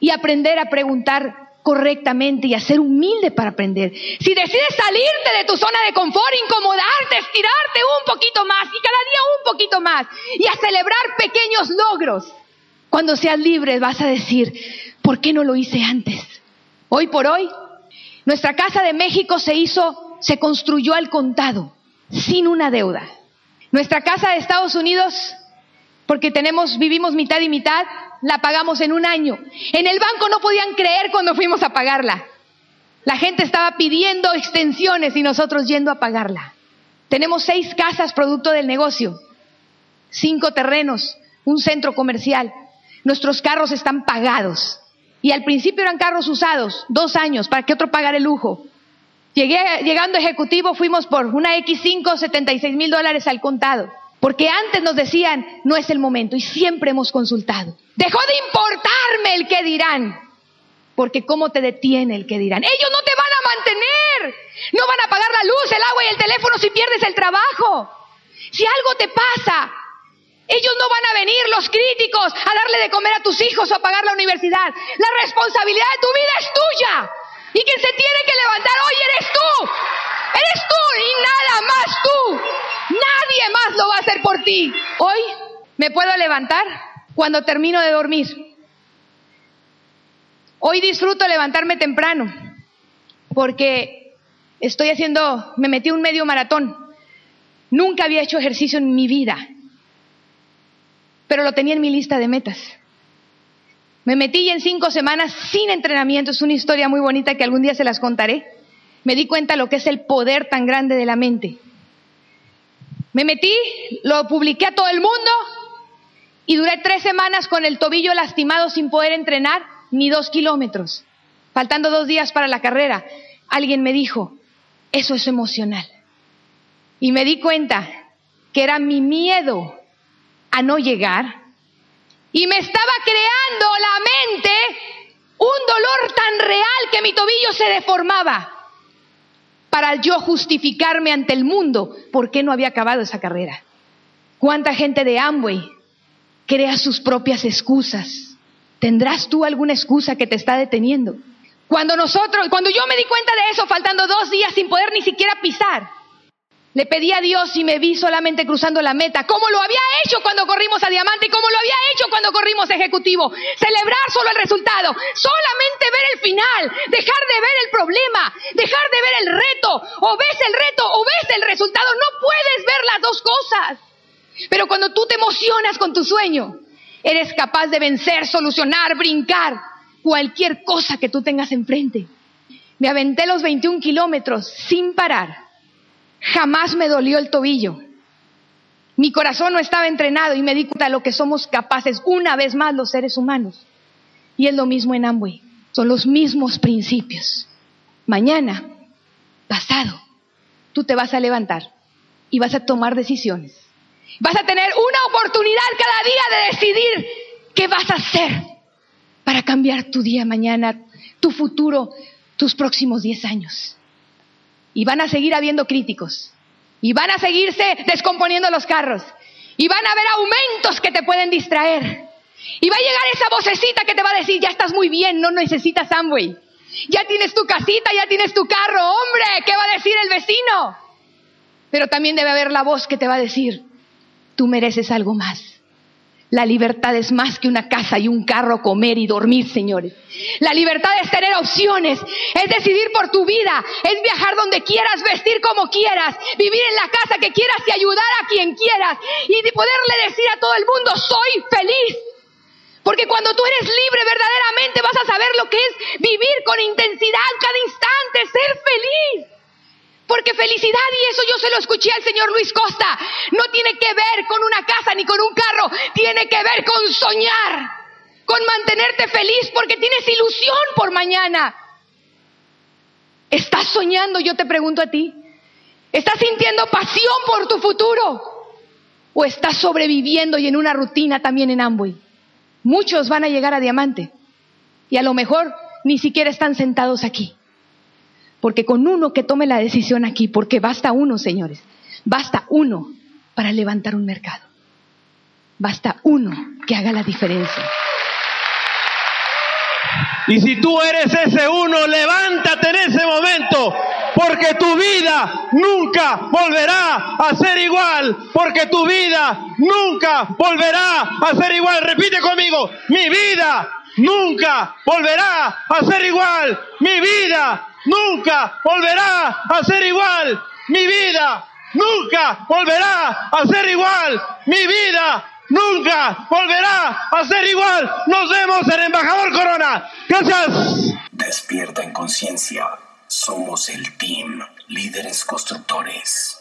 y 0.00 0.10
aprender 0.10 0.58
a 0.58 0.68
preguntar 0.68 1.46
correctamente 1.62 2.46
y 2.46 2.54
a 2.54 2.60
ser 2.60 2.78
humilde 2.78 3.32
para 3.32 3.50
aprender. 3.50 3.92
Si 3.92 4.34
decides 4.34 4.76
salirte 4.76 5.36
de 5.36 5.44
tu 5.46 5.56
zona 5.56 5.78
de 5.84 5.92
confort, 5.92 6.32
incomodarte, 6.44 7.18
estirarte 7.18 7.80
un 7.98 8.14
poquito 8.14 8.44
más 8.46 8.66
y 8.66 8.80
cada 8.80 8.98
día 9.10 9.20
un 9.36 9.52
poquito 9.52 9.80
más 9.80 10.06
y 10.38 10.46
a 10.46 10.52
celebrar 10.52 11.16
pequeños 11.18 11.68
logros, 11.70 12.32
cuando 12.88 13.16
seas 13.16 13.40
libre 13.40 13.80
vas 13.80 14.00
a 14.00 14.06
decir, 14.06 14.52
¿por 15.06 15.20
qué 15.20 15.32
no 15.32 15.44
lo 15.44 15.54
hice 15.54 15.84
antes? 15.84 16.20
Hoy 16.88 17.06
por 17.06 17.28
hoy 17.28 17.48
nuestra 18.24 18.56
casa 18.56 18.82
de 18.82 18.92
México 18.92 19.38
se 19.38 19.54
hizo, 19.54 20.18
se 20.20 20.40
construyó 20.40 20.94
al 20.94 21.10
contado, 21.10 21.72
sin 22.10 22.48
una 22.48 22.72
deuda. 22.72 23.08
Nuestra 23.70 24.00
casa 24.00 24.30
de 24.30 24.38
Estados 24.38 24.74
Unidos, 24.74 25.14
porque 26.06 26.32
tenemos, 26.32 26.76
vivimos 26.78 27.14
mitad 27.14 27.38
y 27.40 27.48
mitad, 27.48 27.84
la 28.20 28.38
pagamos 28.38 28.80
en 28.80 28.92
un 28.92 29.06
año. 29.06 29.38
En 29.72 29.86
el 29.86 30.00
banco 30.00 30.28
no 30.28 30.40
podían 30.40 30.74
creer 30.74 31.12
cuando 31.12 31.36
fuimos 31.36 31.62
a 31.62 31.68
pagarla. 31.68 32.24
La 33.04 33.16
gente 33.16 33.44
estaba 33.44 33.76
pidiendo 33.76 34.34
extensiones 34.34 35.14
y 35.14 35.22
nosotros 35.22 35.68
yendo 35.68 35.92
a 35.92 36.00
pagarla. 36.00 36.52
Tenemos 37.08 37.44
seis 37.44 37.72
casas 37.76 38.12
producto 38.12 38.50
del 38.50 38.66
negocio, 38.66 39.20
cinco 40.10 40.50
terrenos, 40.50 41.16
un 41.44 41.58
centro 41.58 41.94
comercial. 41.94 42.52
Nuestros 43.04 43.40
carros 43.40 43.70
están 43.70 44.04
pagados. 44.04 44.80
Y 45.26 45.32
al 45.32 45.42
principio 45.42 45.82
eran 45.82 45.98
carros 45.98 46.28
usados, 46.28 46.84
dos 46.88 47.16
años, 47.16 47.48
¿para 47.48 47.64
qué 47.64 47.72
otro 47.72 47.90
pagar 47.90 48.14
el 48.14 48.22
lujo? 48.22 48.64
Llegué, 49.34 49.58
llegando 49.82 50.18
ejecutivo, 50.18 50.72
fuimos 50.72 51.08
por 51.08 51.26
una 51.26 51.58
X5, 51.58 52.16
76 52.16 52.76
mil 52.76 52.92
dólares 52.92 53.26
al 53.26 53.40
contado. 53.40 53.90
Porque 54.20 54.48
antes 54.48 54.84
nos 54.84 54.94
decían, 54.94 55.44
no 55.64 55.76
es 55.76 55.90
el 55.90 55.98
momento, 55.98 56.36
y 56.36 56.40
siempre 56.40 56.92
hemos 56.92 57.10
consultado. 57.10 57.76
Dejó 57.96 58.20
de 58.20 58.36
importarme 58.46 59.34
el 59.34 59.48
que 59.48 59.64
dirán. 59.64 60.16
Porque 60.94 61.26
¿cómo 61.26 61.50
te 61.50 61.60
detiene 61.60 62.14
el 62.14 62.28
que 62.28 62.38
dirán? 62.38 62.62
Ellos 62.62 62.90
no 62.92 63.02
te 63.02 63.12
van 63.16 63.26
a 63.26 63.56
mantener. 63.56 64.34
No 64.74 64.86
van 64.86 65.00
a 65.06 65.10
pagar 65.10 65.28
la 65.32 65.42
luz, 65.42 65.72
el 65.72 65.82
agua 65.82 66.04
y 66.04 66.12
el 66.12 66.18
teléfono 66.18 66.56
si 66.56 66.70
pierdes 66.70 67.02
el 67.02 67.16
trabajo. 67.16 67.90
Si 68.52 68.64
algo 68.64 68.94
te 68.96 69.08
pasa, 69.08 69.72
ellos 70.48 70.74
no 70.78 70.88
van 70.88 71.06
a 71.10 71.18
venir, 71.18 71.42
los 71.50 71.68
críticos, 71.68 72.32
a 72.32 72.54
darle 72.54 72.78
de 72.84 72.90
comer 72.90 73.12
a 73.14 73.22
tus 73.22 73.40
hijos 73.40 73.70
o 73.70 73.74
a 73.74 73.80
pagar 73.80 74.04
la 74.04 74.12
universidad. 74.12 74.72
La 74.98 75.08
responsabilidad 75.22 75.86
de 75.94 76.00
tu 76.00 76.08
vida 76.14 76.34
es 76.38 76.46
tuya. 76.54 77.10
Y 77.52 77.62
quien 77.62 77.80
se 77.80 77.92
tiene 77.92 78.20
que 78.24 78.32
levantar 78.32 78.74
hoy 78.86 78.94
eres 79.10 79.32
tú. 79.32 79.70
Eres 80.34 80.62
tú 80.68 80.82
y 81.02 81.10
nada 81.22 81.62
más 81.62 82.02
tú. 82.02 82.40
Nadie 82.94 83.52
más 83.52 83.76
lo 83.76 83.88
va 83.88 83.96
a 83.96 84.00
hacer 84.00 84.22
por 84.22 84.42
ti. 84.44 84.72
Hoy 84.98 85.20
me 85.78 85.90
puedo 85.90 86.16
levantar 86.16 86.64
cuando 87.16 87.42
termino 87.42 87.80
de 87.80 87.90
dormir. 87.90 88.56
Hoy 90.60 90.80
disfruto 90.80 91.26
levantarme 91.26 91.76
temprano 91.76 92.32
porque 93.34 94.14
estoy 94.60 94.90
haciendo, 94.90 95.54
me 95.56 95.68
metí 95.68 95.90
un 95.90 96.02
medio 96.02 96.24
maratón. 96.24 96.76
Nunca 97.70 98.04
había 98.04 98.22
hecho 98.22 98.38
ejercicio 98.38 98.78
en 98.78 98.94
mi 98.94 99.08
vida 99.08 99.48
pero 101.26 101.42
lo 101.42 101.52
tenía 101.52 101.74
en 101.74 101.80
mi 101.80 101.90
lista 101.90 102.18
de 102.18 102.28
metas. 102.28 102.58
Me 104.04 104.14
metí 104.14 104.48
en 104.50 104.60
cinco 104.60 104.90
semanas 104.90 105.34
sin 105.50 105.68
entrenamiento, 105.70 106.30
es 106.30 106.42
una 106.42 106.52
historia 106.52 106.88
muy 106.88 107.00
bonita 107.00 107.34
que 107.34 107.44
algún 107.44 107.62
día 107.62 107.74
se 107.74 107.84
las 107.84 107.98
contaré. 107.98 108.46
Me 109.02 109.16
di 109.16 109.26
cuenta 109.26 109.56
lo 109.56 109.68
que 109.68 109.76
es 109.76 109.86
el 109.86 110.00
poder 110.00 110.48
tan 110.48 110.66
grande 110.66 110.94
de 110.94 111.06
la 111.06 111.16
mente. 111.16 111.58
Me 113.12 113.24
metí, 113.24 113.52
lo 114.04 114.28
publiqué 114.28 114.66
a 114.66 114.74
todo 114.74 114.88
el 114.88 115.00
mundo 115.00 115.30
y 116.46 116.56
duré 116.56 116.78
tres 116.82 117.02
semanas 117.02 117.48
con 117.48 117.64
el 117.64 117.78
tobillo 117.78 118.14
lastimado 118.14 118.70
sin 118.70 118.90
poder 118.90 119.12
entrenar 119.12 119.62
ni 119.90 120.08
dos 120.08 120.30
kilómetros. 120.30 121.04
Faltando 121.52 121.90
dos 121.90 122.06
días 122.06 122.32
para 122.32 122.46
la 122.46 122.60
carrera, 122.60 123.04
alguien 123.48 123.82
me 123.82 123.92
dijo, 123.92 124.36
eso 124.92 125.14
es 125.14 125.26
emocional. 125.26 125.86
Y 127.00 127.12
me 127.12 127.24
di 127.24 127.40
cuenta 127.40 127.88
que 128.52 128.62
era 128.62 128.78
mi 128.78 129.00
miedo 129.00 129.74
a 130.56 130.62
no 130.62 130.78
llegar 130.78 131.26
y 132.32 132.46
me 132.46 132.56
estaba 132.56 132.92
creando 133.04 133.66
la 133.78 134.32
mente 134.32 134.50
un 135.36 135.66
dolor 135.68 136.12
tan 136.14 136.48
real 136.48 136.90
que 136.90 137.02
mi 137.02 137.12
tobillo 137.12 137.52
se 137.52 137.66
deformaba 137.66 138.54
para 139.68 139.96
yo 139.96 140.18
justificarme 140.20 141.12
ante 141.12 141.34
el 141.34 141.44
mundo 141.44 141.94
por 142.10 142.30
qué 142.30 142.42
no 142.42 142.52
había 142.52 142.68
acabado 142.68 143.02
esa 143.02 143.20
carrera. 143.20 143.62
¿Cuánta 144.38 144.72
gente 144.72 145.04
de 145.04 145.18
Amway 145.18 145.60
crea 146.46 146.78
sus 146.78 147.00
propias 147.00 147.44
excusas? 147.44 148.34
¿Tendrás 148.78 149.28
tú 149.28 149.44
alguna 149.44 149.74
excusa 149.74 150.16
que 150.16 150.26
te 150.26 150.36
está 150.36 150.56
deteniendo? 150.56 151.16
Cuando 151.68 151.96
nosotros, 151.96 152.48
cuando 152.48 152.70
yo 152.70 152.80
me 152.88 152.96
di 152.96 153.04
cuenta 153.04 153.32
de 153.34 153.50
eso, 153.52 153.66
faltando 153.66 154.06
dos 154.06 154.30
días 154.30 154.54
sin 154.54 154.70
poder 154.70 154.90
ni 154.94 155.02
siquiera 155.02 155.34
pisar, 155.42 155.90
le 156.76 156.84
pedí 156.84 157.10
a 157.10 157.22
Dios 157.22 157.56
y 157.56 157.64
me 157.64 157.78
vi 157.78 157.96
solamente 157.96 158.44
cruzando 158.44 158.82
la 158.82 158.92
meta, 158.92 159.26
como 159.26 159.48
lo 159.48 159.62
había 159.62 159.80
hecho 160.04 160.20
cuando 160.20 160.46
corrimos 160.46 160.84
a 160.84 160.90
Diamante 160.90 161.24
y 161.24 161.30
como 161.30 161.48
lo 161.48 161.58
había 161.58 161.74
hecho 161.94 162.04
cuando 162.10 162.30
corrimos 162.32 162.68
a 162.68 162.74
Ejecutivo. 162.74 163.32
Celebrar 163.32 164.10
solo 164.12 164.28
el 164.28 164.36
resultado, 164.36 164.94
solamente 165.14 165.86
ver 165.90 166.04
el 166.12 166.20
final, 166.20 166.76
dejar 166.88 167.22
de 167.32 167.40
ver 167.40 167.56
el 167.64 167.70
problema, 167.70 168.34
dejar 168.52 168.90
de 168.90 169.00
ver 169.00 169.14
el 169.22 169.32
reto. 169.32 169.82
O 170.02 170.18
ves 170.18 170.38
el 170.46 170.52
reto 170.52 170.84
o 170.92 171.02
ves 171.02 171.36
el 171.36 171.42
resultado, 171.48 171.86
no 171.94 172.20
puedes 172.20 172.66
ver 172.66 172.84
las 172.84 173.00
dos 173.00 173.22
cosas. 173.22 173.78
Pero 174.50 174.66
cuando 174.66 174.92
tú 174.92 175.06
te 175.06 175.14
emocionas 175.14 175.78
con 175.78 175.94
tu 175.94 176.04
sueño, 176.04 176.56
eres 177.02 177.32
capaz 177.32 177.68
de 177.68 177.78
vencer, 177.78 178.26
solucionar, 178.26 178.94
brincar 178.98 179.54
cualquier 180.02 180.62
cosa 180.62 180.98
que 180.98 181.08
tú 181.08 181.22
tengas 181.22 181.52
enfrente. 181.52 182.06
Me 182.78 182.90
aventé 182.90 183.26
los 183.26 183.40
21 183.40 183.80
kilómetros 183.80 184.46
sin 184.68 184.94
parar 184.94 185.45
Jamás 186.20 186.74
me 186.74 186.88
dolió 186.88 187.18
el 187.18 187.30
tobillo. 187.30 187.80
Mi 188.96 189.12
corazón 189.12 189.52
no 189.52 189.58
estaba 189.58 189.86
entrenado 189.86 190.34
y 190.34 190.42
me 190.42 190.54
di 190.54 190.64
cuenta 190.64 190.86
de 190.86 190.90
lo 190.90 191.02
que 191.02 191.12
somos 191.12 191.46
capaces 191.46 192.00
una 192.04 192.34
vez 192.36 192.54
más 192.54 192.74
los 192.74 192.90
seres 192.90 193.16
humanos. 193.16 193.66
Y 194.36 194.46
es 194.46 194.54
lo 194.54 194.66
mismo 194.66 194.94
en 194.94 195.04
Amway. 195.04 195.42
Son 195.72 195.88
los 195.88 196.06
mismos 196.06 196.58
principios. 196.58 197.46
Mañana, 198.06 198.64
pasado, 199.48 200.00
tú 200.72 200.84
te 200.84 200.94
vas 200.94 201.12
a 201.12 201.20
levantar 201.20 201.70
y 202.30 202.38
vas 202.38 202.54
a 202.54 202.64
tomar 202.64 202.94
decisiones. 202.94 203.54
Vas 204.20 204.36
a 204.36 204.46
tener 204.46 204.70
una 204.70 205.18
oportunidad 205.18 205.60
cada 205.78 206.02
día 206.04 206.22
de 206.30 206.56
decidir 206.56 207.06
qué 207.54 207.68
vas 207.68 207.90
a 207.90 207.94
hacer 207.94 208.42
para 209.24 209.42
cambiar 209.42 209.90
tu 209.90 210.02
día 210.02 210.24
mañana, 210.24 210.80
tu 211.20 211.30
futuro, 211.30 211.90
tus 212.36 212.54
próximos 212.54 213.02
10 213.02 213.24
años. 213.24 213.76
Y 214.76 214.84
van 214.84 215.00
a 215.00 215.08
seguir 215.08 215.34
habiendo 215.34 215.66
críticos. 215.66 216.30
Y 216.82 216.92
van 216.92 217.10
a 217.10 217.16
seguirse 217.16 217.78
descomponiendo 217.86 218.50
los 218.50 218.66
carros. 218.66 219.02
Y 219.56 219.68
van 219.68 219.86
a 219.86 219.90
haber 219.90 220.04
aumentos 220.08 220.82
que 220.82 220.92
te 220.92 221.02
pueden 221.02 221.30
distraer. 221.30 222.04
Y 222.60 222.68
va 222.68 222.76
a 222.76 222.80
llegar 222.80 223.02
esa 223.14 223.28
vocecita 223.30 223.86
que 223.86 223.94
te 223.94 224.02
va 224.02 224.10
a 224.10 224.18
decir, 224.18 224.38
ya 224.38 224.50
estás 224.50 224.74
muy 224.74 224.90
bien, 224.90 225.18
no 225.18 225.30
necesitas 225.30 225.90
Amway. 225.90 226.36
Ya 226.90 227.06
tienes 227.06 227.32
tu 227.32 227.46
casita, 227.46 227.90
ya 227.94 228.06
tienes 228.06 228.34
tu 228.34 228.46
carro. 228.46 228.82
Hombre, 228.84 229.24
¿qué 229.46 229.52
va 229.56 229.64
a 229.64 229.76
decir 229.78 229.94
el 230.02 230.10
vecino? 230.10 230.76
Pero 231.70 231.86
también 231.86 232.14
debe 232.14 232.28
haber 232.28 232.52
la 232.52 232.62
voz 232.62 232.86
que 232.86 232.98
te 232.98 233.08
va 233.08 233.14
a 233.14 233.18
decir, 233.18 233.62
tú 234.34 234.46
mereces 234.46 234.90
algo 234.90 235.14
más. 235.14 235.55
La 236.36 236.44
libertad 236.44 236.94
es 236.94 237.12
más 237.12 237.38
que 237.38 237.48
una 237.48 237.66
casa 237.66 237.98
y 237.98 238.08
un 238.08 238.26
carro, 238.26 238.60
comer 238.60 238.98
y 238.98 239.06
dormir, 239.06 239.48
señores. 239.48 239.94
La 240.40 240.52
libertad 240.52 240.90
es 241.02 241.10
tener 241.10 241.34
opciones, 241.34 241.98
es 241.98 242.48
decidir 242.54 242.92
por 242.92 243.10
tu 243.10 243.24
vida, 243.24 243.64
es 243.82 244.02
viajar 244.02 244.36
donde 244.36 244.60
quieras, 244.60 245.02
vestir 245.02 245.40
como 245.40 245.70
quieras, 245.70 246.14
vivir 246.36 246.60
en 246.60 246.74
la 246.74 246.90
casa 246.90 247.16
que 247.18 247.32
quieras 247.32 247.56
y 247.66 247.70
ayudar 247.70 248.04
a 248.20 248.26
quien 248.26 248.54
quieras 248.54 248.98
y 249.26 249.40
de 249.40 249.52
poderle 249.52 249.94
decir 250.10 250.28
a 250.28 250.38
todo 250.38 250.52
el 250.58 250.66
mundo, 250.66 250.90
soy 251.00 251.42
feliz. 251.48 251.96
Porque 252.82 253.08
cuando 253.08 253.34
tú 253.34 253.42
eres 253.46 253.62
libre 253.62 254.04
verdaderamente 254.04 254.82
vas 254.82 254.96
a 255.02 255.06
saber 255.06 255.30
lo 255.38 255.48
que 255.48 255.56
es 255.56 256.00
vivir 256.00 256.36
con 256.44 256.60
intensidad 256.60 257.32
cada 257.40 257.58
instante, 257.64 258.18
ser 258.30 258.60
feliz. 258.60 259.35
Porque 260.06 260.34
felicidad, 260.34 260.88
y 260.92 261.10
eso 261.10 261.22
yo 261.28 261.38
se 261.38 261.50
lo 261.50 261.58
escuché 261.58 261.90
al 261.90 262.02
señor 262.02 262.30
Luis 262.30 262.52
Costa, 262.52 262.98
no 263.32 263.44
tiene 263.50 263.76
que 263.76 263.92
ver 263.92 264.26
con 264.28 264.42
una 264.42 264.64
casa 264.64 264.94
ni 264.94 265.04
con 265.04 265.20
un 265.20 265.34
carro, 265.34 265.70
tiene 265.94 266.28
que 266.28 266.36
ver 266.36 266.64
con 266.64 266.92
soñar, 266.92 267.70
con 268.24 268.38
mantenerte 268.46 269.08
feliz 269.08 269.50
porque 269.52 269.76
tienes 269.76 270.06
ilusión 270.06 270.56
por 270.76 270.92
mañana. 270.92 271.54
¿Estás 273.30 273.66
soñando? 273.68 274.20
Yo 274.20 274.36
te 274.36 274.46
pregunto 274.46 274.80
a 274.80 274.86
ti. 274.86 275.12
¿Estás 275.92 276.18
sintiendo 276.18 276.66
pasión 276.66 277.14
por 277.26 277.48
tu 277.48 277.58
futuro? 277.58 278.22
¿O 279.14 279.24
estás 279.24 279.56
sobreviviendo 279.56 280.38
y 280.38 280.46
en 280.46 280.56
una 280.56 280.72
rutina 280.72 281.20
también 281.20 281.50
en 281.50 281.60
Amway? 281.60 281.96
Muchos 282.62 283.08
van 283.08 283.24
a 283.24 283.28
llegar 283.28 283.54
a 283.54 283.60
diamante 283.60 284.10
y 284.90 284.98
a 284.98 285.02
lo 285.02 285.14
mejor 285.14 285.52
ni 285.84 285.98
siquiera 285.98 286.30
están 286.30 286.54
sentados 286.54 287.02
aquí. 287.02 287.34
Porque 288.40 288.64
con 288.64 288.86
uno 288.86 289.12
que 289.12 289.22
tome 289.22 289.46
la 289.46 289.58
decisión 289.58 290.04
aquí, 290.04 290.28
porque 290.28 290.60
basta 290.60 290.92
uno, 290.92 291.18
señores, 291.18 291.62
basta 292.04 292.44
uno 292.48 292.88
para 293.34 293.52
levantar 293.52 293.94
un 293.94 294.04
mercado. 294.04 294.44
Basta 295.58 295.96
uno 296.02 296.32
que 296.66 296.74
haga 296.76 296.92
la 296.92 297.02
diferencia. 297.02 297.64
Y 300.28 300.40
si 300.40 300.60
tú 300.60 300.80
eres 300.82 301.12
ese 301.12 301.48
uno, 301.48 301.86
levántate 301.86 302.70
en 302.70 302.76
ese 302.76 303.06
momento, 303.06 303.74
porque 304.14 304.54
tu 304.54 304.74
vida 304.74 305.48
nunca 305.52 306.16
volverá 306.30 307.16
a 307.16 307.36
ser 307.36 307.58
igual, 307.58 308.16
porque 308.32 308.66
tu 308.66 308.86
vida 308.86 309.38
nunca 309.58 310.24
volverá 310.36 311.02
a 311.02 311.34
ser 311.36 311.52
igual. 311.52 311.80
Repite 311.82 312.20
conmigo, 312.20 312.70
mi 312.88 313.08
vida 313.08 313.68
nunca 313.98 314.74
volverá 314.84 315.64
a 315.68 315.84
ser 315.84 316.04
igual, 316.04 316.58
mi 316.80 317.00
vida 317.00 317.68
nunca 317.86 318.60
volverá 318.62 319.44
a 319.48 319.64
ser 319.64 319.84
igual. 319.84 320.44
Mi 320.68 320.86
vida 320.86 321.44
nunca 321.74 322.46
volverá 322.48 323.28
a 323.32 323.46
ser 323.46 323.68
igual. 323.68 324.22
Mi 324.46 324.66
vida 324.66 325.24
nunca 325.48 326.26
volverá 326.28 327.08
a 327.10 327.24
ser 327.24 327.46
igual. 327.46 327.90
Nos 328.06 328.30
vemos 328.30 328.68
en 328.68 328.82
Embajador 328.82 329.32
Corona. 329.32 329.90
Gracias. 330.08 330.94
Despierta 331.10 331.82
en 331.82 331.92
conciencia. 331.92 332.66
Somos 333.06 333.68
el 333.68 333.96
team 333.96 334.40
Líderes 334.68 335.24
Constructores. 335.24 336.35